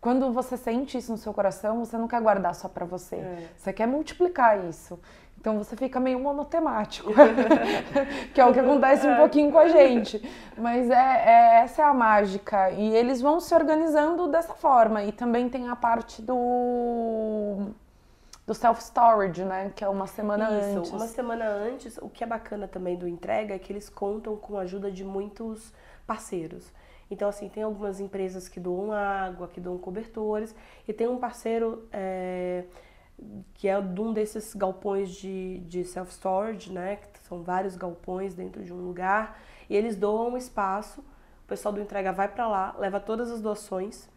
quando 0.00 0.32
você 0.32 0.56
sente 0.56 0.96
isso 0.96 1.10
no 1.10 1.18
seu 1.18 1.34
coração, 1.34 1.84
você 1.84 1.98
não 1.98 2.06
quer 2.06 2.20
guardar 2.20 2.54
só 2.54 2.68
para 2.68 2.84
você. 2.84 3.16
É. 3.16 3.48
Você 3.56 3.72
quer 3.72 3.86
multiplicar 3.86 4.64
isso. 4.64 4.98
Então 5.40 5.56
você 5.56 5.76
fica 5.76 6.00
meio 6.00 6.18
monotemático, 6.18 7.12
que 8.34 8.40
é 8.40 8.44
o 8.44 8.52
que 8.52 8.58
acontece 8.58 9.06
um 9.06 9.16
pouquinho 9.16 9.52
com 9.52 9.58
a 9.58 9.68
gente. 9.68 10.20
Mas 10.56 10.90
é, 10.90 10.94
é, 10.94 11.60
essa 11.60 11.82
é 11.82 11.84
a 11.84 11.94
mágica. 11.94 12.70
E 12.70 12.94
eles 12.94 13.20
vão 13.20 13.40
se 13.40 13.54
organizando 13.54 14.28
dessa 14.28 14.54
forma. 14.54 15.04
E 15.04 15.12
também 15.12 15.48
tem 15.48 15.68
a 15.68 15.76
parte 15.76 16.22
do 16.22 17.72
do 18.46 18.54
self-storage, 18.54 19.44
né? 19.44 19.70
Que 19.76 19.84
é 19.84 19.88
uma 19.88 20.06
semana 20.06 20.50
Isso, 20.58 20.78
antes. 20.78 20.90
Uma 20.90 21.06
semana 21.06 21.44
antes, 21.44 21.98
o 21.98 22.08
que 22.08 22.24
é 22.24 22.26
bacana 22.26 22.66
também 22.66 22.96
do 22.96 23.06
entrega 23.06 23.54
é 23.54 23.58
que 23.58 23.70
eles 23.70 23.90
contam 23.90 24.34
com 24.36 24.56
a 24.56 24.62
ajuda 24.62 24.90
de 24.90 25.04
muitos 25.04 25.72
parceiros. 26.06 26.72
Então, 27.10 27.28
assim, 27.28 27.48
tem 27.48 27.62
algumas 27.62 28.00
empresas 28.00 28.48
que 28.48 28.60
doam 28.60 28.92
água, 28.92 29.48
que 29.48 29.60
doam 29.60 29.78
cobertores, 29.78 30.54
e 30.86 30.92
tem 30.92 31.08
um 31.08 31.18
parceiro 31.18 31.88
é, 31.90 32.64
que 33.54 33.66
é 33.66 33.80
de 33.80 34.00
um 34.00 34.12
desses 34.12 34.54
galpões 34.54 35.10
de, 35.10 35.60
de 35.60 35.84
self-storage, 35.84 36.72
né? 36.72 36.96
Que 36.96 37.18
são 37.20 37.42
vários 37.42 37.76
galpões 37.76 38.34
dentro 38.34 38.62
de 38.62 38.72
um 38.72 38.76
lugar, 38.76 39.40
e 39.68 39.76
eles 39.76 39.96
doam 39.96 40.32
um 40.32 40.36
espaço, 40.36 41.00
o 41.00 41.48
pessoal 41.48 41.72
do 41.72 41.80
entrega 41.80 42.12
vai 42.12 42.28
para 42.28 42.46
lá, 42.46 42.74
leva 42.78 43.00
todas 43.00 43.30
as 43.30 43.40
doações. 43.40 44.08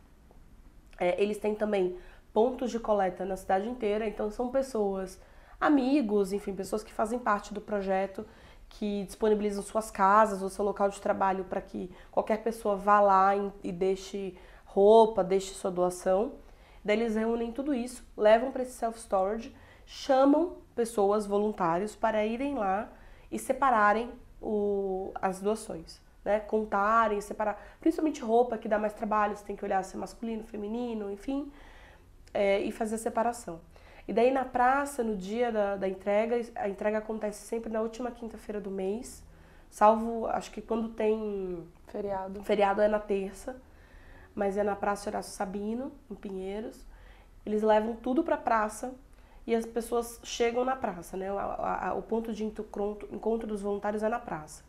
É, 1.00 1.22
eles 1.22 1.38
têm 1.38 1.56
também 1.56 1.98
pontos 2.34 2.72
de 2.72 2.80
coleta 2.80 3.26
na 3.26 3.36
cidade 3.36 3.68
inteira, 3.68 4.08
então 4.08 4.30
são 4.30 4.50
pessoas, 4.50 5.20
amigos, 5.60 6.34
enfim, 6.34 6.54
pessoas 6.54 6.84
que 6.84 6.94
fazem 6.94 7.20
parte 7.20 7.54
do 7.54 7.62
projeto, 7.62 8.26
que 8.72 9.04
disponibilizam 9.06 9.64
suas 9.64 9.92
casas 9.92 10.42
ou 10.42 10.50
seu 10.50 10.66
local 10.66 10.90
de 10.90 11.00
trabalho 11.00 11.44
para 11.46 11.62
que 11.62 11.92
qualquer 12.12 12.44
pessoa 12.44 12.76
vá 12.76 13.00
lá 13.00 13.32
e 13.64 13.72
deixe 13.72 14.36
roupa, 14.66 15.24
deixe 15.24 15.54
sua 15.54 15.72
doação. 15.72 16.34
Daí 16.84 17.00
eles 17.00 17.16
reúnem 17.16 17.52
tudo 17.52 17.74
isso, 17.74 18.04
levam 18.18 18.52
para 18.52 18.64
esse 18.64 18.72
self-storage, 18.72 19.56
chamam 19.86 20.58
pessoas, 20.76 21.28
voluntários, 21.28 21.96
para 21.96 22.26
irem 22.26 22.56
lá 22.56 22.90
e 23.32 23.38
separarem 23.38 24.10
o, 24.42 25.12
as 25.16 25.40
doações. 25.40 26.02
Né? 26.26 26.40
Contarem, 26.40 27.22
separar. 27.22 27.62
Principalmente 27.80 28.22
roupa, 28.22 28.58
que 28.58 28.68
dá 28.68 28.80
mais 28.80 28.94
trabalho, 28.94 29.36
você 29.36 29.44
tem 29.44 29.56
que 29.56 29.66
olhar 29.66 29.84
se 29.84 29.96
é 29.96 30.00
masculino, 30.00 30.44
feminino, 30.44 31.12
enfim 31.12 31.52
é, 32.34 32.60
e 32.62 32.72
fazer 32.72 32.96
a 32.96 32.98
separação. 32.98 33.60
E 34.12 34.14
daí 34.14 34.30
na 34.30 34.44
praça, 34.44 35.06
no 35.06 35.16
dia 35.16 35.54
da, 35.54 35.78
da 35.78 35.88
entrega, 35.88 36.36
a 36.56 36.68
entrega 36.68 36.98
acontece 36.98 37.48
sempre 37.48 37.72
na 37.72 37.80
última 37.80 38.12
quinta-feira 38.12 38.60
do 38.60 38.70
mês, 38.70 39.24
salvo, 39.70 40.28
acho 40.28 40.52
que 40.52 40.62
quando 40.62 40.90
tem 40.90 41.66
feriado. 41.88 42.44
Feriado 42.44 42.82
é 42.82 42.90
na 42.90 43.00
terça, 43.00 43.56
mas 44.36 44.58
é 44.58 44.64
na 44.64 44.76
Praça 44.76 45.10
Horácio 45.10 45.32
Sabino, 45.32 45.94
em 46.12 46.16
Pinheiros. 46.16 46.86
Eles 47.46 47.64
levam 47.64 47.96
tudo 47.96 48.22
para 48.22 48.36
a 48.36 48.38
praça 48.38 48.94
e 49.48 49.56
as 49.56 49.66
pessoas 49.66 50.20
chegam 50.26 50.66
na 50.66 50.76
praça, 50.76 51.16
né? 51.16 51.32
O, 51.32 51.38
a, 51.40 51.94
o 51.98 52.02
ponto 52.02 52.34
de 52.34 52.44
encontro, 52.44 53.08
encontro 53.14 53.48
dos 53.48 53.62
voluntários 53.62 54.04
é 54.04 54.10
na 54.10 54.20
praça. 54.20 54.62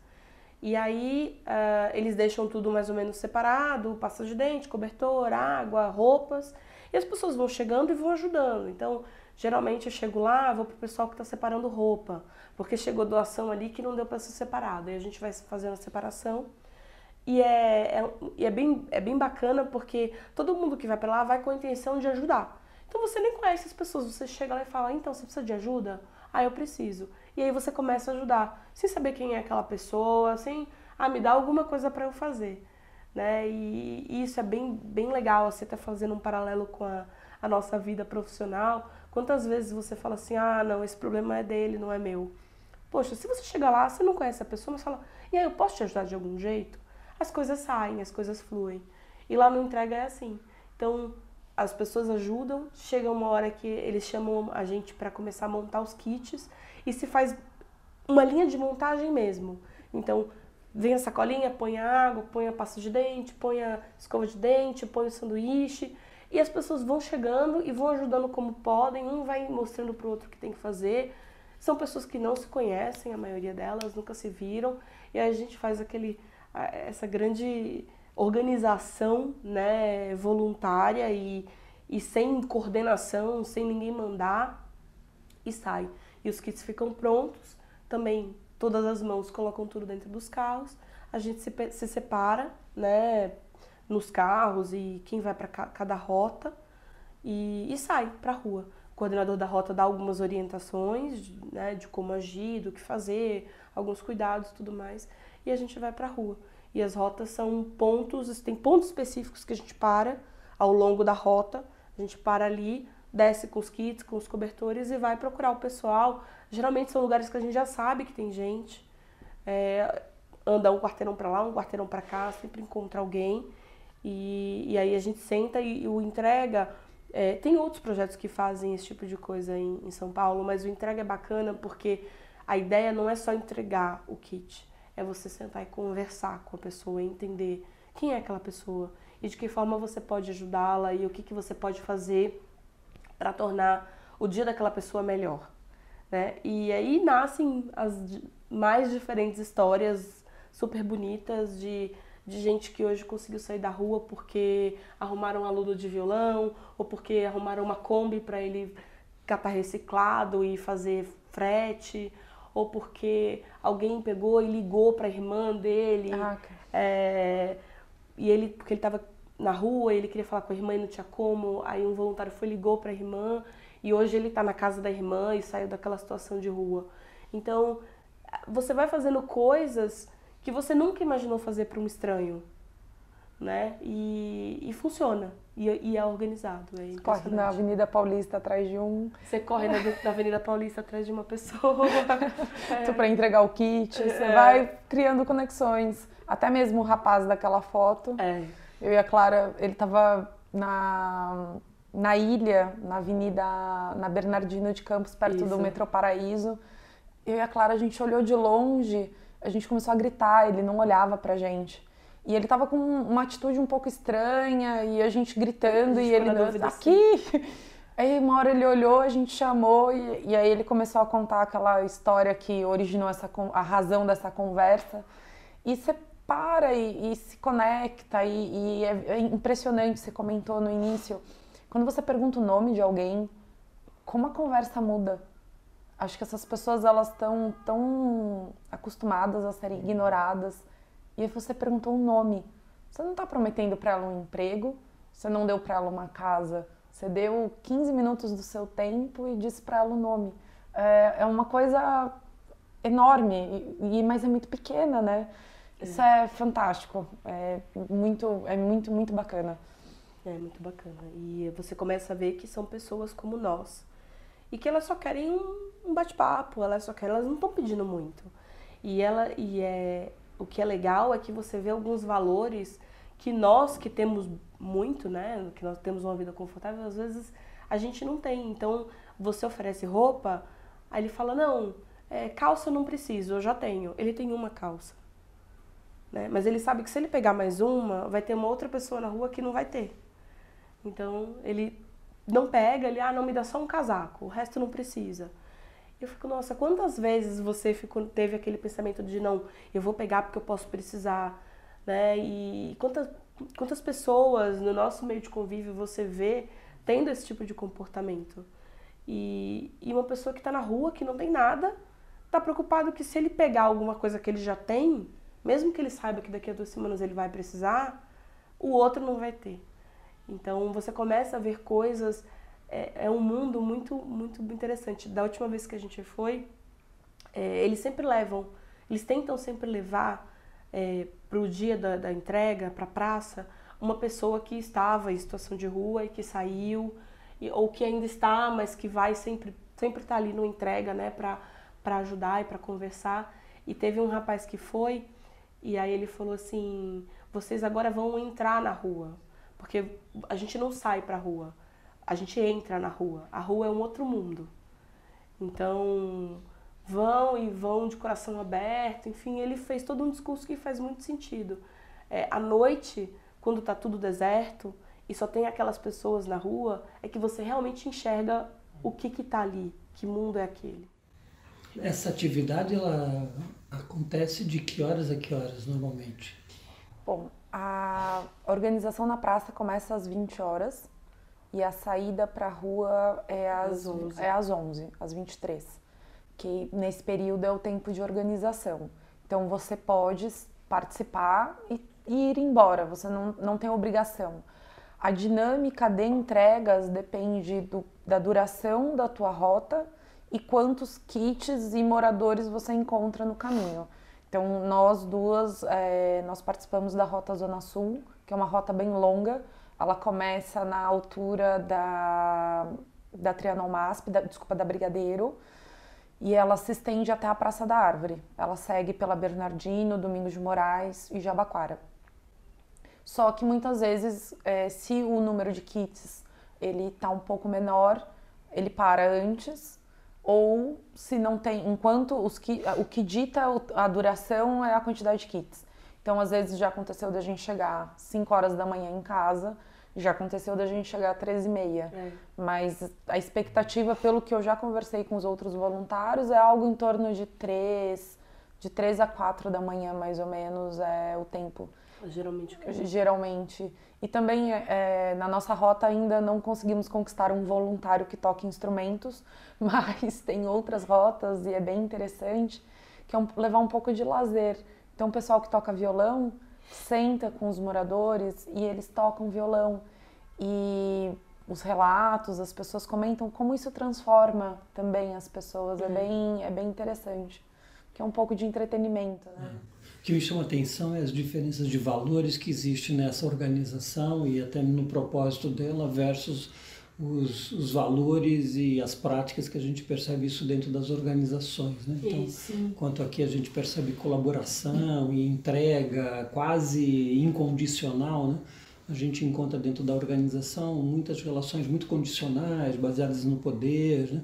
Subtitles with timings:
[0.61, 5.87] E aí uh, eles deixam tudo mais ou menos separado, pasta de dente, cobertor, água,
[5.87, 6.55] roupas.
[6.93, 8.69] E as pessoas vão chegando e vão ajudando.
[8.69, 9.03] Então,
[9.35, 12.23] geralmente eu chego lá, vou pro pessoal que está separando roupa,
[12.55, 14.89] porque chegou doação ali que não deu para ser separado.
[14.89, 16.47] E a gente vai fazendo a separação.
[17.25, 21.23] E é, é, é, bem, é bem bacana porque todo mundo que vai para lá
[21.23, 22.61] vai com a intenção de ajudar.
[22.87, 25.53] Então você nem conhece as pessoas, você chega lá e fala, então você precisa de
[25.53, 26.01] ajuda?
[26.31, 27.09] Ah, eu preciso.
[27.35, 30.67] E aí você começa a ajudar, sem saber quem é aquela pessoa, sem,
[30.97, 32.63] ah, me dá alguma coisa para eu fazer
[33.13, 33.47] né?
[33.47, 37.05] E, e, isso é bem, bem legal, você tá fazendo um paralelo com a,
[37.41, 38.89] a nossa vida profissional.
[39.13, 42.31] Quantas vezes você fala assim, ah, não, esse problema é dele, não é meu.
[42.89, 45.51] Poxa, se você chegar lá, você não conhece a pessoa, mas fala, e aí, eu
[45.51, 46.79] posso te ajudar de algum jeito?
[47.19, 48.81] As coisas saem, as coisas fluem.
[49.29, 50.39] E lá no entrega é assim.
[50.75, 51.13] Então,
[51.55, 55.81] as pessoas ajudam, chega uma hora que eles chamam a gente para começar a montar
[55.81, 56.49] os kits
[56.83, 57.35] e se faz
[58.07, 59.59] uma linha de montagem mesmo.
[59.93, 60.29] Então,
[60.75, 64.35] Vem a sacolinha, põe a água, põe a pasta de dente, põe a escova de
[64.35, 65.95] dente, põe o sanduíche.
[66.33, 70.09] E as pessoas vão chegando e vão ajudando como podem, um vai mostrando para o
[70.09, 71.15] outro o que tem que fazer.
[71.59, 74.79] São pessoas que não se conhecem, a maioria delas nunca se viram,
[75.13, 76.19] e a gente faz aquele
[76.87, 81.47] essa grande organização, né, voluntária e,
[81.87, 84.67] e sem coordenação, sem ninguém mandar,
[85.45, 85.87] e sai.
[86.23, 87.55] E os kits ficam prontos,
[87.87, 90.75] também todas as mãos colocam tudo dentro dos carros,
[91.11, 93.33] a gente se, se separa, né,
[93.93, 96.53] nos carros e quem vai para cada rota
[97.23, 98.67] e, e sai para a rua.
[98.91, 104.01] O coordenador da rota dá algumas orientações, né, de como agir, do que fazer, alguns
[104.01, 105.07] cuidados, tudo mais,
[105.45, 106.37] e a gente vai para a rua.
[106.73, 110.17] E as rotas são pontos, tem pontos específicos que a gente para
[110.59, 111.63] ao longo da rota,
[111.97, 115.57] a gente para ali, desce com os kits, com os cobertores e vai procurar o
[115.57, 116.23] pessoal.
[116.49, 118.87] Geralmente são lugares que a gente já sabe que tem gente.
[119.45, 120.03] É,
[120.45, 123.47] anda um quarteirão para lá, um quarteirão para cá, sempre encontra alguém.
[124.03, 126.75] E, e aí a gente senta e, e o entrega.
[127.11, 130.63] É, tem outros projetos que fazem esse tipo de coisa em, em São Paulo, mas
[130.63, 132.03] o entrega é bacana porque
[132.47, 136.59] a ideia não é só entregar o kit, é você sentar e conversar com a
[136.59, 141.09] pessoa, entender quem é aquela pessoa e de que forma você pode ajudá-la e o
[141.09, 142.43] que, que você pode fazer
[143.17, 143.89] para tornar
[144.19, 145.49] o dia daquela pessoa melhor.
[146.11, 146.35] Né?
[146.43, 151.91] E aí nascem as mais diferentes histórias super bonitas de,
[152.25, 156.85] de gente que hoje conseguiu sair da rua porque arrumaram um aluno de violão ou
[156.85, 158.75] porque arrumaram uma Kombi para ele
[159.25, 162.11] catar reciclado e fazer frete
[162.53, 166.37] ou porque alguém pegou e ligou para a irmã dele ah,
[166.71, 167.57] é,
[168.17, 169.03] e ele porque ele estava
[169.37, 171.61] na rua, ele queria falar com a irmã e não tinha como.
[171.65, 173.43] Aí um voluntário foi ligou para a irmã
[173.83, 176.87] e hoje ele está na casa da irmã e saiu daquela situação de rua.
[177.31, 177.79] Então,
[178.47, 180.07] você vai fazendo coisas
[180.43, 182.43] que você nunca imaginou fazer para um estranho,
[183.39, 183.75] né?
[183.81, 185.33] E, e funciona.
[185.55, 186.65] E, e, é organizado.
[186.79, 189.11] É corre na Avenida Paulista atrás de um.
[189.23, 191.85] Você corre na, na Avenida Paulista atrás de uma pessoa.
[192.69, 192.91] é.
[192.91, 193.95] para entregar o kit.
[193.95, 194.33] Você é.
[194.33, 196.07] vai criando conexões.
[196.27, 198.15] Até mesmo o rapaz daquela foto.
[198.19, 198.43] É.
[198.81, 201.55] Eu e a Clara, ele tava na,
[201.93, 203.43] na ilha, na Avenida,
[203.95, 205.45] na Bernardino de Campos, perto Isso.
[205.45, 206.57] do Metrô Paraíso.
[207.25, 210.61] Eu e a Clara, a gente olhou de longe, a gente começou a gritar, ele
[210.61, 211.85] não olhava pra gente.
[212.25, 216.11] E ele tava com uma atitude um pouco estranha e a gente gritando a gente
[216.11, 217.21] e ele dúvida, aqui.
[217.97, 221.43] Aí uma hora ele olhou, a gente chamou e, e, aí ele começou a contar
[221.43, 225.05] aquela história que originou essa a razão dessa conversa.
[225.63, 229.99] E você para e, e se conecta e, e é, é, impressionante.
[229.99, 231.21] Você comentou no início
[231.69, 233.29] quando você pergunta o nome de alguém,
[234.05, 235.21] como a conversa muda.
[236.03, 240.61] Acho que essas pessoas elas estão tão acostumadas a serem ignoradas
[241.15, 242.43] e aí você perguntou um nome.
[242.91, 244.75] Você não está prometendo para ela um emprego,
[245.13, 249.37] você não deu para ela uma casa, você deu 15 minutos do seu tempo e
[249.37, 250.33] disse para ela o nome.
[250.73, 252.11] É, é, uma coisa
[252.83, 255.29] enorme, e, mas é muito pequena, né?
[255.81, 259.57] Isso é, é fantástico, é muito, é muito, muito bacana.
[260.25, 261.01] É muito bacana.
[261.15, 263.85] E você começa a ver que são pessoas como nós.
[264.53, 267.83] E que elas só querem um, um bate-papo, elas só querem, elas não estão pedindo
[267.83, 268.23] muito.
[268.83, 272.79] E ela e é o que é legal é que você vê alguns valores
[273.17, 277.33] que nós que temos muito, né, que nós temos uma vida confortável, às vezes
[277.67, 278.51] a gente não tem.
[278.51, 278.85] Então,
[279.19, 280.45] você oferece roupa,
[280.91, 281.73] aí ele fala: "Não,
[282.07, 283.95] é, calça eu não preciso, eu já tenho".
[283.97, 284.93] Ele tem uma calça.
[286.11, 286.27] Né?
[286.29, 289.07] Mas ele sabe que se ele pegar mais uma, vai ter uma outra pessoa na
[289.07, 289.99] rua que não vai ter.
[290.85, 291.82] Então, ele
[292.27, 295.31] não pega, ele, ah, não me dá só um casaco, o resto não precisa.
[295.99, 300.23] Eu fico, nossa, quantas vezes você ficou, teve aquele pensamento de não, eu vou pegar
[300.23, 301.41] porque eu posso precisar,
[301.85, 302.17] né?
[302.17, 303.09] E quantas,
[303.57, 306.49] quantas pessoas no nosso meio de convívio você vê
[306.85, 308.45] tendo esse tipo de comportamento?
[309.07, 311.75] E, e uma pessoa que está na rua, que não tem nada,
[312.25, 315.07] está preocupado que se ele pegar alguma coisa que ele já tem,
[315.43, 318.09] mesmo que ele saiba que daqui a duas semanas ele vai precisar,
[318.59, 319.61] o outro não vai ter.
[320.27, 322.23] Então você começa a ver coisas
[322.69, 325.07] é, é um mundo muito, muito interessante.
[325.07, 326.47] Da última vez que a gente foi,
[327.33, 328.47] é, eles sempre levam,
[328.89, 330.31] eles tentam sempre levar
[330.71, 333.47] é, para o dia da, da entrega, para a praça,
[333.79, 336.95] uma pessoa que estava em situação de rua e que saiu,
[337.39, 340.93] e, ou que ainda está, mas que vai sempre sempre estar tá ali no entrega,
[340.93, 343.35] né, para ajudar e para conversar.
[343.65, 345.05] E teve um rapaz que foi,
[345.61, 349.17] e aí ele falou assim: vocês agora vão entrar na rua,
[349.63, 349.85] porque
[350.27, 351.53] a gente não sai para a rua
[352.05, 353.27] a gente entra na rua.
[353.31, 354.47] A rua é um outro mundo.
[355.39, 356.41] Então,
[356.85, 359.09] vão e vão de coração aberto.
[359.09, 361.61] Enfim, ele fez todo um discurso que faz muito sentido.
[362.09, 364.73] É, à noite, quando está tudo deserto
[365.07, 368.49] e só tem aquelas pessoas na rua, é que você realmente enxerga
[368.81, 370.89] o que está ali, que mundo é aquele.
[371.77, 373.31] Essa atividade ela
[373.71, 376.37] acontece de que horas a que horas normalmente?
[377.05, 380.89] Bom, a organização na praça começa às 20 horas
[381.53, 384.19] e a saída para a rua é às, 11.
[384.19, 385.63] é às 11, às 23,
[386.35, 388.89] que nesse período é o tempo de organização.
[389.27, 390.27] Então você pode
[390.67, 394.43] participar e, e ir embora, você não, não tem obrigação.
[394.99, 399.85] A dinâmica de entregas depende do, da duração da tua rota
[400.31, 403.87] e quantos kits e moradores você encontra no caminho.
[404.33, 408.89] Então nós duas, é, nós participamos da Rota Zona Sul, que é uma rota bem
[408.89, 409.45] longa,
[409.79, 412.67] ela começa na altura da,
[413.13, 415.37] da Trianon Masp, da, desculpa, da Brigadeiro,
[416.19, 418.23] e ela se estende até a Praça da Árvore.
[418.35, 421.77] Ela segue pela Bernardino, Domingos de Moraes e Jabaquara.
[423.05, 426.25] Só que muitas vezes, é, se o número de kits
[426.59, 428.03] ele está um pouco menor,
[428.51, 429.79] ele para antes,
[430.23, 433.43] ou se não tem, enquanto os que, o que dita
[433.75, 435.65] a duração é a quantidade de kits.
[436.01, 439.57] Então, às vezes já aconteceu da gente chegar 5 horas da manhã em casa
[439.95, 441.91] já aconteceu da gente chegar às 13 e meia.
[441.93, 442.11] É.
[442.35, 446.75] Mas a expectativa, pelo que eu já conversei com os outros voluntários, é algo em
[446.75, 448.17] torno de 3,
[448.59, 451.69] de 3 a 4 da manhã, mais ou menos, é o tempo.
[452.07, 452.57] Geralmente.
[452.85, 453.73] Geralmente.
[454.01, 459.23] E também, é, na nossa rota, ainda não conseguimos conquistar um voluntário que toque instrumentos,
[459.59, 462.63] mas tem outras rotas e é bem interessante,
[463.07, 464.57] que é um, levar um pouco de lazer.
[464.95, 466.33] Então, o pessoal que toca violão
[466.71, 469.81] senta com os moradores e eles tocam violão
[470.39, 471.11] e
[471.47, 476.51] os relatos, as pessoas comentam como isso transforma também as pessoas, é, é bem, é
[476.51, 477.43] bem interessante.
[477.93, 479.55] que é um pouco de entretenimento, né?
[479.69, 479.72] É.
[480.03, 484.41] Que me chama a atenção é as diferenças de valores que existem nessa organização e
[484.41, 486.49] até no propósito dela versus
[486.99, 491.87] os, os, valores e as práticas que a gente percebe isso dentro das organizações.
[491.87, 491.99] Né?
[492.03, 492.51] Então, isso.
[492.53, 496.85] enquanto aqui a gente percebe colaboração e entrega quase
[497.19, 498.39] incondicional, né?
[498.89, 504.11] a gente encontra dentro da organização muitas relações muito condicionais, baseadas no poder.
[504.11, 504.21] Né?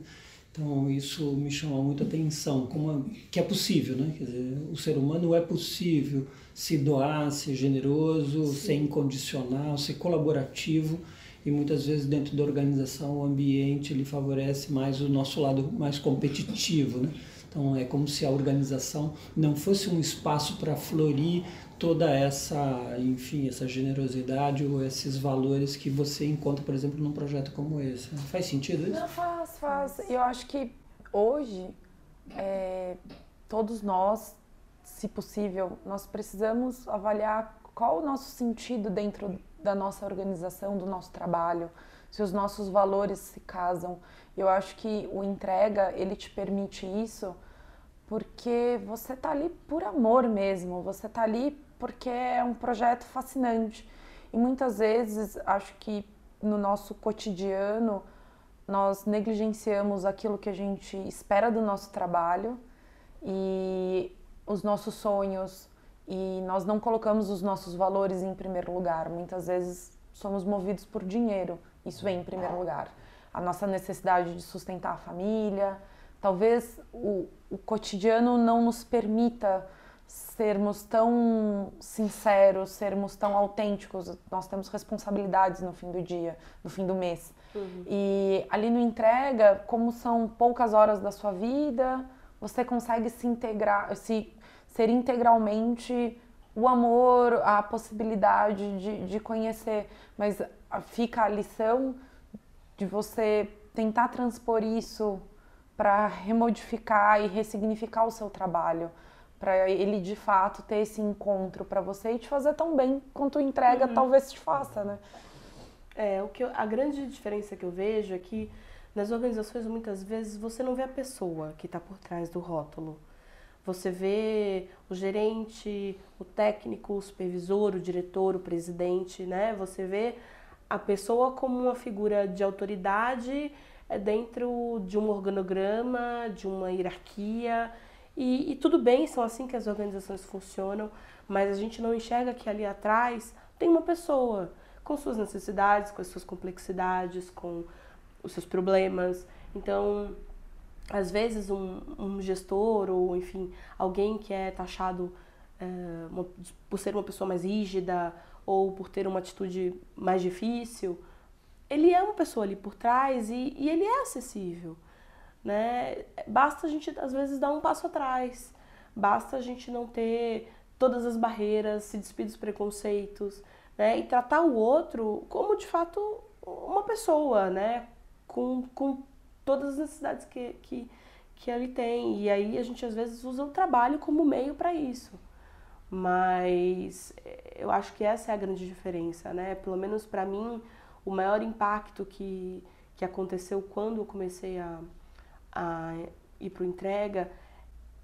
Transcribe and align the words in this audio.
Então 0.52 0.90
isso 0.90 1.34
me 1.34 1.52
chama 1.52 1.82
muita 1.82 2.04
atenção, 2.04 2.66
como 2.66 3.06
que 3.30 3.40
é 3.40 3.44
possível, 3.44 3.96
né? 3.96 4.14
Quer 4.18 4.26
dizer, 4.26 4.58
o 4.72 4.76
ser 4.76 4.98
humano 4.98 5.34
é 5.36 5.42
possível 5.42 6.26
se 6.54 6.78
doar, 6.78 7.32
ser 7.32 7.56
generoso, 7.56 8.48
Sim. 8.48 8.54
ser 8.54 8.74
incondicional, 8.76 9.78
ser 9.78 9.94
colaborativo 9.94 11.00
e 11.46 11.52
muitas 11.52 11.86
vezes 11.86 12.06
dentro 12.06 12.36
da 12.36 12.44
organização 12.44 13.18
o 13.20 13.24
ambiente 13.24 13.94
ele 13.94 14.04
favorece 14.04 14.72
mais 14.74 15.00
o 15.00 15.08
nosso 15.08 15.40
lado 15.40 15.72
mais 15.72 15.98
competitivo, 16.00 17.00
né? 17.00 17.10
Então 17.48 17.76
é 17.76 17.84
como 17.84 18.08
se 18.08 18.26
a 18.26 18.30
organização 18.30 19.14
não 19.36 19.56
fosse 19.56 19.90
um 19.90 20.00
espaço 20.00 20.58
para 20.58 20.76
florir 20.76 21.44
toda 21.80 22.10
essa, 22.10 22.58
enfim, 22.98 23.48
essa 23.48 23.68
generosidade 23.68 24.66
ou 24.66 24.84
esses 24.84 25.18
valores 25.18 25.76
que 25.78 25.90
você 25.90 26.26
encontra, 26.28 26.64
por 26.64 26.76
exemplo, 26.76 27.02
num 27.02 27.14
projeto 27.14 27.52
como 27.54 27.80
esse. 27.80 28.10
Faz 28.10 28.46
sentido 28.46 28.84
isso? 28.84 29.00
Não, 29.00 29.08
faz, 29.08 29.58
faz. 29.58 30.10
Eu 30.10 30.20
acho 30.22 30.46
que 30.46 30.76
hoje 31.14 31.74
é, 32.36 32.98
todos 33.48 33.82
nós, 33.82 34.36
se 34.84 35.08
possível, 35.08 35.80
nós 35.86 36.06
precisamos 36.06 36.88
avaliar 36.88 37.58
qual 37.74 38.00
o 38.00 38.06
nosso 38.06 38.30
sentido 38.32 38.90
dentro 38.90 39.40
da 39.64 39.74
nossa 39.74 40.06
organização, 40.06 40.78
do 40.78 40.86
nosso 40.86 41.12
trabalho, 41.12 41.72
se 42.12 42.22
os 42.22 42.34
nossos 42.34 42.68
valores 42.68 43.20
se 43.20 43.40
casam. 43.40 44.00
Eu 44.36 44.50
acho 44.50 44.76
que 44.76 45.10
o 45.12 45.24
entrega, 45.24 45.94
ele 45.96 46.16
te 46.16 46.30
permite 46.30 46.86
isso 46.86 47.36
porque 48.08 48.82
você 48.86 49.16
tá 49.16 49.30
ali 49.30 49.50
por 49.68 49.84
amor 49.84 50.28
mesmo, 50.28 50.82
você 50.82 51.08
tá 51.08 51.22
ali 51.22 51.56
porque 51.80 52.10
é 52.10 52.44
um 52.44 52.54
projeto 52.54 53.06
fascinante. 53.06 53.90
E 54.32 54.38
muitas 54.38 54.78
vezes 54.78 55.38
acho 55.46 55.74
que 55.80 56.06
no 56.44 56.58
nosso 56.58 56.94
cotidiano 56.94 58.04
nós 58.68 59.06
negligenciamos 59.06 60.06
aquilo 60.06 60.38
que 60.38 60.50
a 60.50 60.54
gente 60.54 60.96
espera 61.08 61.50
do 61.50 61.62
nosso 61.62 61.90
trabalho 61.90 62.60
e 63.24 64.16
os 64.46 64.62
nossos 64.62 64.94
sonhos, 64.94 65.68
e 66.08 66.42
nós 66.46 66.66
não 66.66 66.80
colocamos 66.80 67.30
os 67.30 67.42
nossos 67.42 67.74
valores 67.76 68.22
em 68.22 68.34
primeiro 68.36 68.72
lugar. 68.74 69.10
Muitas 69.10 69.48
vezes 69.48 69.98
somos 70.14 70.44
movidos 70.44 70.86
por 70.86 71.04
dinheiro, 71.04 71.60
isso 71.86 72.04
vem 72.04 72.20
em 72.20 72.24
primeiro 72.24 72.58
lugar. 72.58 72.92
A 73.34 73.42
nossa 73.42 73.66
necessidade 73.66 74.36
de 74.36 74.42
sustentar 74.42 74.94
a 74.94 74.98
família, 74.98 75.78
talvez 76.22 76.80
o, 76.92 77.28
o 77.50 77.58
cotidiano 77.58 78.38
não 78.38 78.64
nos 78.64 78.84
permita 78.84 79.66
sermos 80.10 80.84
tão 80.84 81.72
sinceros, 81.80 82.72
sermos 82.72 83.16
tão 83.16 83.38
autênticos. 83.38 84.18
Nós 84.32 84.48
temos 84.48 84.68
responsabilidades 84.68 85.62
no 85.62 85.72
fim 85.72 85.92
do 85.92 86.02
dia, 86.02 86.36
no 86.64 86.70
fim 86.70 86.86
do 86.86 86.96
mês. 86.96 87.32
Uhum. 87.54 87.84
E 87.86 88.44
ali 88.50 88.72
no 88.72 88.80
entrega, 88.80 89.64
como 89.68 89.92
são 89.92 90.28
poucas 90.28 90.74
horas 90.74 91.00
da 91.00 91.12
sua 91.12 91.32
vida, 91.32 92.04
você 92.42 92.66
consegue 92.66 93.10
se 93.12 93.28
integrar, 93.28 93.96
se 93.96 94.34
ser 94.68 94.90
integralmente 94.90 96.20
o 96.56 96.68
amor, 96.68 97.42
a 97.44 97.62
possibilidade 97.62 98.80
de, 98.80 99.06
de 99.06 99.20
conhecer, 99.20 99.88
mas 100.18 100.42
fica 100.88 101.22
a 101.22 101.30
lição 101.30 101.96
de 102.76 102.86
você 102.86 103.48
tentar 103.76 104.08
transpor 104.08 104.64
isso 104.64 105.22
para 105.78 106.08
remodificar 106.08 107.22
e 107.22 107.28
ressignificar 107.28 108.06
o 108.06 108.12
seu 108.12 108.28
trabalho, 108.30 108.90
para 109.40 109.70
ele 109.70 110.02
de 110.02 110.16
fato 110.16 110.62
ter 110.64 110.78
esse 110.78 111.02
encontro 111.02 111.64
para 111.64 111.80
você 111.80 112.12
e 112.12 112.20
te 112.20 112.28
fazer 112.28 112.54
tão 112.54 112.76
bem 112.76 113.02
quanto 113.14 113.40
entrega 113.40 113.88
uhum. 113.88 113.94
talvez 113.94 114.32
te 114.32 114.40
faça, 114.40 114.84
né? 114.84 115.00
É, 115.96 116.22
o 116.22 116.28
que 116.28 116.44
eu, 116.44 116.52
a 116.54 116.66
grande 116.66 117.06
diferença 117.08 117.56
que 117.56 117.64
eu 117.64 117.72
vejo 117.72 118.14
é 118.14 118.18
que 118.18 118.52
nas 118.94 119.12
organizações 119.12 119.66
muitas 119.66 120.04
vezes 120.04 120.38
você 120.38 120.62
não 120.62 120.76
vê 120.76 120.84
a 120.84 120.88
pessoa 120.88 121.54
que 121.58 121.66
está 121.66 121.80
por 121.80 121.98
trás 121.98 122.30
do 122.30 122.40
rótulo. 122.40 123.00
Você 123.66 123.92
vê 123.92 124.68
o 124.90 124.96
gerente, 124.96 126.00
o 126.18 126.26
técnico, 126.26 126.94
o 126.94 127.02
supervisor, 127.02 127.76
o 127.76 127.80
diretor, 127.80 128.36
o 128.36 128.40
presidente, 128.40 129.24
né? 129.24 129.54
Você 129.54 129.86
vê 129.86 130.16
a 130.70 130.80
pessoa 130.80 131.34
como 131.34 131.60
uma 131.60 131.76
figura 131.76 132.28
de 132.28 132.44
autoridade 132.44 133.52
é, 133.88 133.98
dentro 133.98 134.82
de 134.86 134.98
um 134.98 135.10
organograma, 135.10 136.30
de 136.34 136.48
uma 136.48 136.72
hierarquia. 136.72 137.72
E, 138.22 138.52
e, 138.52 138.56
tudo 138.58 138.78
bem, 138.78 139.08
são 139.08 139.24
assim 139.24 139.48
que 139.48 139.56
as 139.56 139.66
organizações 139.66 140.26
funcionam, 140.26 140.92
mas 141.26 141.50
a 141.50 141.54
gente 141.54 141.82
não 141.82 141.96
enxerga 141.96 142.34
que 142.34 142.50
ali 142.50 142.66
atrás 142.66 143.34
tem 143.58 143.70
uma 143.70 143.82
pessoa 143.82 144.52
com 144.84 144.98
suas 144.98 145.16
necessidades, 145.16 145.90
com 145.90 146.02
as 146.02 146.08
suas 146.08 146.26
complexidades, 146.26 147.30
com 147.30 147.64
os 148.22 148.34
seus 148.34 148.46
problemas. 148.46 149.26
Então, 149.56 150.18
às 150.90 151.10
vezes 151.10 151.50
um, 151.50 151.80
um, 151.98 152.22
gestor 152.22 152.90
ou 152.90 153.16
enfim 153.16 153.54
alguém 153.78 154.18
que 154.18 154.34
é 154.34 154.52
taxado 154.52 155.16
é, 155.58 155.66
uma, 156.12 156.26
por 156.70 156.78
ser 156.78 156.94
uma 156.94 157.04
pessoa 157.04 157.26
mais 157.26 157.46
rígida 157.46 158.14
ou 158.46 158.74
por 158.74 158.90
ter 158.90 159.08
uma 159.08 159.20
atitude 159.20 159.74
mais 159.96 160.22
difícil 160.22 161.00
ele 161.70 161.94
é 161.94 162.02
uma 162.02 162.14
pessoa 162.14 162.46
ali 162.46 162.56
por 162.56 162.74
trás 162.74 163.30
e, 163.30 163.54
e 163.56 163.70
ele 163.70 163.84
é 163.84 164.02
acessível 164.02 164.76
né 165.44 166.06
basta 166.28 166.68
a 166.68 166.70
gente 166.70 166.90
às 167.00 167.14
vezes 167.14 167.40
dar 167.40 167.52
um 167.52 167.62
passo 167.62 167.88
atrás 167.88 168.54
basta 168.96 169.38
a 169.38 169.42
gente 169.42 169.72
não 169.72 169.88
ter 169.88 170.52
todas 170.78 171.06
as 171.06 171.16
barreiras 171.16 171.84
se 171.84 171.98
despir 171.98 172.26
dos 172.26 172.38
preconceitos 172.38 173.42
né 173.78 173.98
e 174.00 174.04
tratar 174.04 174.42
o 174.42 174.56
outro 174.56 175.26
como 175.30 175.56
de 175.56 175.68
fato 175.68 176.00
uma 176.46 176.84
pessoa 176.84 177.50
né 177.50 177.88
com, 178.30 178.64
com 178.74 179.04
todas 179.44 179.74
as 179.74 179.78
necessidades 179.80 180.26
que, 180.26 180.54
que, 180.62 180.90
que 181.36 181.50
ele 181.50 181.68
tem. 181.68 182.22
E 182.22 182.30
aí 182.30 182.58
a 182.58 182.64
gente 182.64 182.86
às 182.86 182.94
vezes 182.94 183.24
usa 183.24 183.44
o 183.44 183.50
trabalho 183.50 183.98
como 183.98 184.24
meio 184.24 184.54
para 184.54 184.74
isso. 184.74 185.20
Mas 185.90 187.12
eh, 187.26 187.58
eu 187.58 187.72
acho 187.72 187.94
que 187.94 188.04
essa 188.04 188.32
é 188.32 188.36
a 188.36 188.38
grande 188.38 188.68
diferença, 188.68 189.34
né? 189.34 189.56
Pelo 189.56 189.76
menos 189.76 190.06
para 190.06 190.24
mim, 190.24 190.62
o 191.04 191.10
maior 191.12 191.42
impacto 191.42 192.06
que, 192.06 192.64
que 192.96 193.04
aconteceu 193.04 193.62
quando 193.62 193.98
eu 193.98 194.06
comecei 194.06 194.60
a, 194.60 194.80
a 195.52 195.96
ir 196.40 196.50
para 196.50 196.66
entrega 196.66 197.32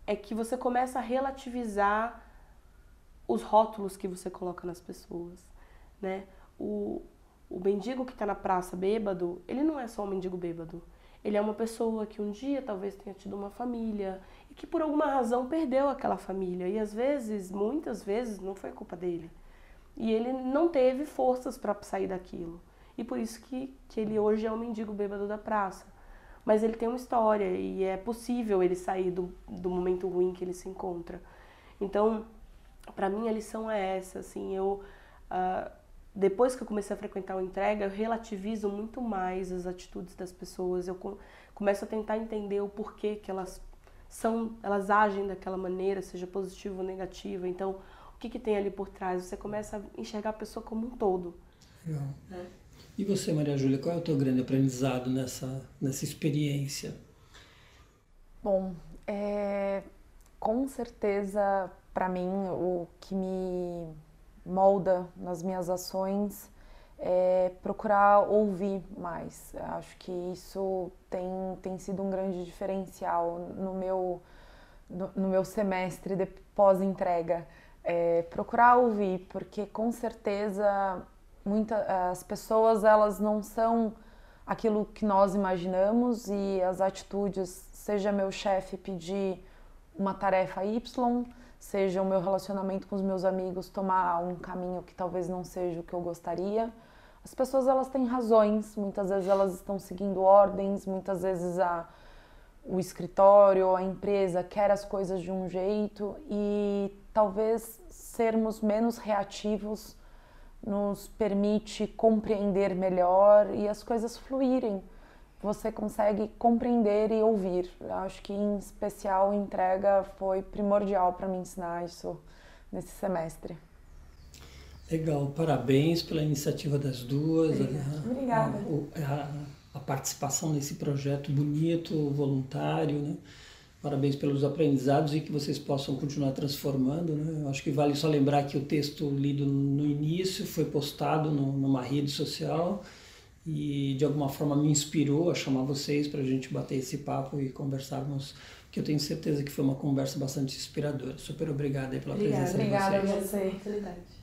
é 0.06 0.16
que 0.16 0.36
você 0.36 0.58
começa 0.58 1.00
a 1.00 1.02
relativizar 1.02 2.24
os 3.28 3.42
rótulos 3.42 3.98
que 3.98 4.08
você 4.08 4.30
coloca 4.30 4.68
nas 4.68 4.80
pessoas, 4.80 5.48
né? 6.02 6.26
O, 6.60 7.02
o 7.50 7.60
mendigo 7.60 8.06
que 8.06 8.14
está 8.14 8.26
na 8.26 8.36
praça 8.36 8.76
bêbado, 8.76 9.42
ele 9.48 9.64
não 9.64 9.80
é 9.80 9.88
só 9.88 10.04
um 10.04 10.08
mendigo 10.08 10.38
bêbado. 10.38 10.82
Ele 11.24 11.38
é 11.38 11.42
uma 11.42 11.56
pessoa 11.56 12.06
que 12.06 12.22
um 12.22 12.30
dia 12.30 12.62
talvez 12.62 12.96
tenha 12.96 13.16
tido 13.16 13.36
uma 13.36 13.50
família 13.50 14.22
e 14.52 14.54
que 14.54 14.68
por 14.68 14.82
alguma 14.84 15.08
razão 15.08 15.48
perdeu 15.48 15.90
aquela 15.90 16.18
família. 16.18 16.70
E 16.70 16.78
às 16.78 16.94
vezes, 16.94 17.52
muitas 17.52 18.04
vezes, 18.04 18.40
não 18.40 18.54
foi 18.54 18.72
culpa 18.72 18.96
dele. 18.96 19.32
E 19.98 20.12
ele 20.12 20.32
não 20.32 20.70
teve 20.70 21.04
forças 21.06 21.58
para 21.58 21.76
sair 21.82 22.08
daquilo. 22.08 22.62
E 22.96 23.04
por 23.04 23.18
isso 23.18 23.42
que, 23.42 23.76
que 23.90 24.00
ele 24.00 24.20
hoje 24.20 24.46
é 24.46 24.52
um 24.52 24.58
mendigo 24.58 24.94
bêbado 24.94 25.28
da 25.28 25.38
praça. 25.38 25.86
Mas 26.46 26.64
ele 26.64 26.74
tem 26.74 26.88
uma 26.88 26.98
história 26.98 27.50
e 27.58 27.84
é 27.84 27.98
possível 27.98 28.62
ele 28.62 28.76
sair 28.76 29.10
do, 29.10 29.34
do 29.48 29.70
momento 29.70 30.08
ruim 30.08 30.32
que 30.32 30.44
ele 30.44 30.54
se 30.54 30.70
encontra. 30.70 31.20
Então, 31.82 32.26
para 32.96 33.10
mim 33.10 33.28
a 33.28 33.32
lição 33.32 33.70
é 33.70 33.98
essa, 33.98 34.20
assim, 34.20 34.56
eu... 34.56 34.82
Uh, 35.32 35.86
depois 36.16 36.56
que 36.56 36.64
eu 36.64 36.68
comecei 36.68 36.96
a 36.96 36.98
frequentar 36.98 37.36
o 37.36 37.42
entrega, 37.42 37.86
eu 37.86 37.90
relativizo 37.90 38.70
muito 38.70 39.02
mais 39.02 39.52
as 39.52 39.68
atitudes 39.68 40.16
das 40.16 40.32
pessoas. 40.32 40.88
Eu 40.88 40.98
começo 41.54 41.84
a 41.84 41.88
tentar 41.88 42.18
entender 42.18 42.62
o 42.62 42.70
porquê 42.70 43.18
que 43.18 43.30
elas 43.30 43.62
são, 44.08 44.56
elas 44.64 44.90
agem 44.90 45.28
daquela 45.28 45.58
maneira, 45.58 46.02
seja 46.02 46.26
positiva 46.26 46.78
ou 46.78 46.84
negativa. 46.84 47.46
Então, 47.50 47.72
o 48.16 48.18
que, 48.18 48.30
que 48.30 48.40
tem 48.40 48.56
ali 48.56 48.72
por 48.72 48.88
trás? 48.88 49.24
Você 49.24 49.36
começa 49.36 49.78
a 49.78 50.00
enxergar 50.00 50.30
a 50.30 50.34
pessoa 50.34 50.66
como 50.66 50.88
um 50.88 50.92
todo. 50.92 51.34
Legal. 51.86 52.04
É. 52.32 52.46
E 52.98 53.04
você, 53.04 53.34
Maria 53.34 53.58
Júlia, 53.58 53.78
qual 53.78 53.96
é 53.96 53.98
o 53.98 54.02
teu 54.02 54.16
grande 54.18 54.42
aprendizado 54.42 55.10
nessa, 55.10 55.62
nessa 55.82 56.06
experiência? 56.06 56.96
Bom, 58.42 58.74
é, 59.06 59.84
com 60.40 60.68
certeza, 60.68 61.70
para 61.94 62.08
mim, 62.08 62.30
o 62.50 62.88
que 63.02 63.14
me 63.14 63.94
molda 64.46 65.08
nas 65.18 65.42
minhas 65.44 65.70
ações 65.70 66.50
é 66.98 67.52
procurar 67.62 68.20
ouvir 68.20 68.82
mais. 68.98 69.54
Acho 69.56 69.98
que 69.98 70.12
isso 70.32 70.92
tem, 71.10 71.28
tem 71.62 71.78
sido 71.78 72.02
um 72.02 72.10
grande 72.10 72.46
diferencial 72.46 73.40
no 73.58 73.74
meu, 73.74 74.22
no, 74.90 75.12
no 75.16 75.28
meu 75.28 75.44
semestre 75.44 76.16
de 76.16 76.26
pós-entrega, 76.56 77.46
é, 77.84 78.22
procurar 78.24 78.78
ouvir, 78.78 79.28
porque 79.30 79.66
com 79.66 79.92
certeza 79.92 81.06
muitas 81.46 81.88
as 81.90 82.24
pessoas 82.24 82.84
elas 82.84 83.20
não 83.20 83.42
são 83.44 83.94
aquilo 84.46 84.86
que 84.86 85.06
nós 85.06 85.36
imaginamos 85.36 86.28
e 86.28 86.62
as 86.62 86.82
atitudes, 86.82 87.50
seja 87.72 88.12
meu 88.12 88.32
chefe 88.32 88.78
pedir 88.78 89.46
uma 89.98 90.14
tarefa 90.14 90.66
Y, 90.66 91.26
seja 91.60 92.02
o 92.02 92.06
meu 92.06 92.20
relacionamento 92.20 92.88
com 92.88 92.96
os 92.96 93.02
meus 93.02 93.24
amigos 93.24 93.70
tomar 93.70 94.20
um 94.24 94.36
caminho 94.36 94.84
que 94.84 94.94
talvez 94.94 95.30
não 95.30 95.44
seja 95.44 95.80
o 95.80 95.84
que 95.84 95.94
eu 95.94 96.02
gostaria. 96.02 96.72
As 97.24 97.34
pessoas 97.34 97.68
elas 97.68 97.88
têm 97.88 98.06
razões, 98.06 98.76
muitas 98.76 99.10
vezes 99.10 99.28
elas 99.28 99.56
estão 99.56 99.80
seguindo 99.80 100.22
ordens, 100.22 100.86
muitas 100.86 101.22
vezes 101.22 101.58
a 101.60 101.88
o 102.68 102.80
escritório, 102.80 103.76
a 103.76 103.84
empresa 103.84 104.44
quer 104.44 104.72
as 104.72 104.84
coisas 104.84 105.22
de 105.22 105.32
um 105.32 105.48
jeito 105.48 106.16
e 106.28 106.92
talvez 107.14 107.80
sermos 107.90 108.60
menos 108.60 108.98
reativos 108.98 109.96
nos 110.66 111.08
permite 111.08 111.86
compreender 111.88 112.74
melhor 112.74 113.54
e 113.54 113.68
as 113.68 113.84
coisas 113.84 114.18
fluírem. 114.18 114.82
Você 115.42 115.72
consegue 115.72 116.30
compreender 116.40 117.12
e 117.12 117.22
ouvir. 117.22 117.70
Eu 117.80 117.94
acho 117.94 118.22
que 118.24 118.34
em 118.34 118.58
especial 118.58 119.34
entrega 119.34 120.04
foi 120.18 120.42
primordial 120.42 121.14
para 121.14 121.28
me 121.28 121.38
ensinar 121.38 121.86
isso 121.86 122.20
nesse 122.72 122.90
semestre. 122.90 123.56
Legal, 124.90 125.28
parabéns 125.36 126.02
pela 126.02 126.22
iniciativa 126.22 126.78
das 126.80 127.04
duas. 127.04 127.60
Obrigada. 128.06 128.58
A, 128.96 129.14
a, 129.76 129.78
a 129.78 129.80
participação 129.80 130.54
nesse 130.54 130.76
projeto 130.76 131.32
bonito, 131.32 132.10
voluntário, 132.12 133.00
né? 133.00 133.16
Parabéns 133.86 134.16
pelos 134.16 134.44
aprendizados 134.44 135.14
e 135.14 135.20
que 135.20 135.32
vocês 135.32 135.60
possam 135.60 135.96
continuar 135.96 136.32
transformando. 136.32 137.14
Né? 137.14 137.44
Eu 137.44 137.50
acho 137.50 137.62
que 137.62 137.70
vale 137.70 137.94
só 137.94 138.08
lembrar 138.08 138.42
que 138.48 138.58
o 138.58 138.62
texto 138.62 139.08
lido 139.12 139.46
no 139.46 139.86
início 139.86 140.44
foi 140.44 140.66
postado 140.66 141.30
no, 141.30 141.52
numa 141.52 141.84
rede 141.84 142.10
social 142.10 142.84
e 143.46 143.94
de 143.96 144.04
alguma 144.04 144.28
forma 144.28 144.56
me 144.56 144.72
inspirou 144.72 145.30
a 145.30 145.36
chamar 145.36 145.62
vocês 145.66 146.08
para 146.08 146.22
a 146.22 146.24
gente 146.24 146.52
bater 146.52 146.80
esse 146.80 146.98
papo 146.98 147.40
e 147.40 147.50
conversarmos, 147.50 148.34
que 148.72 148.80
eu 148.80 148.84
tenho 148.84 149.00
certeza 149.00 149.44
que 149.44 149.52
foi 149.52 149.64
uma 149.64 149.76
conversa 149.76 150.18
bastante 150.18 150.58
inspiradora. 150.58 151.20
Super 151.20 151.52
obrigada 151.52 151.96
pela 152.00 152.16
obrigada, 152.16 152.42
presença 152.42 152.58
obrigada 152.58 153.00
de 153.02 153.06
vocês. 153.06 153.54
Obrigada 153.54 153.90
a 153.90 153.92
você. 153.92 154.15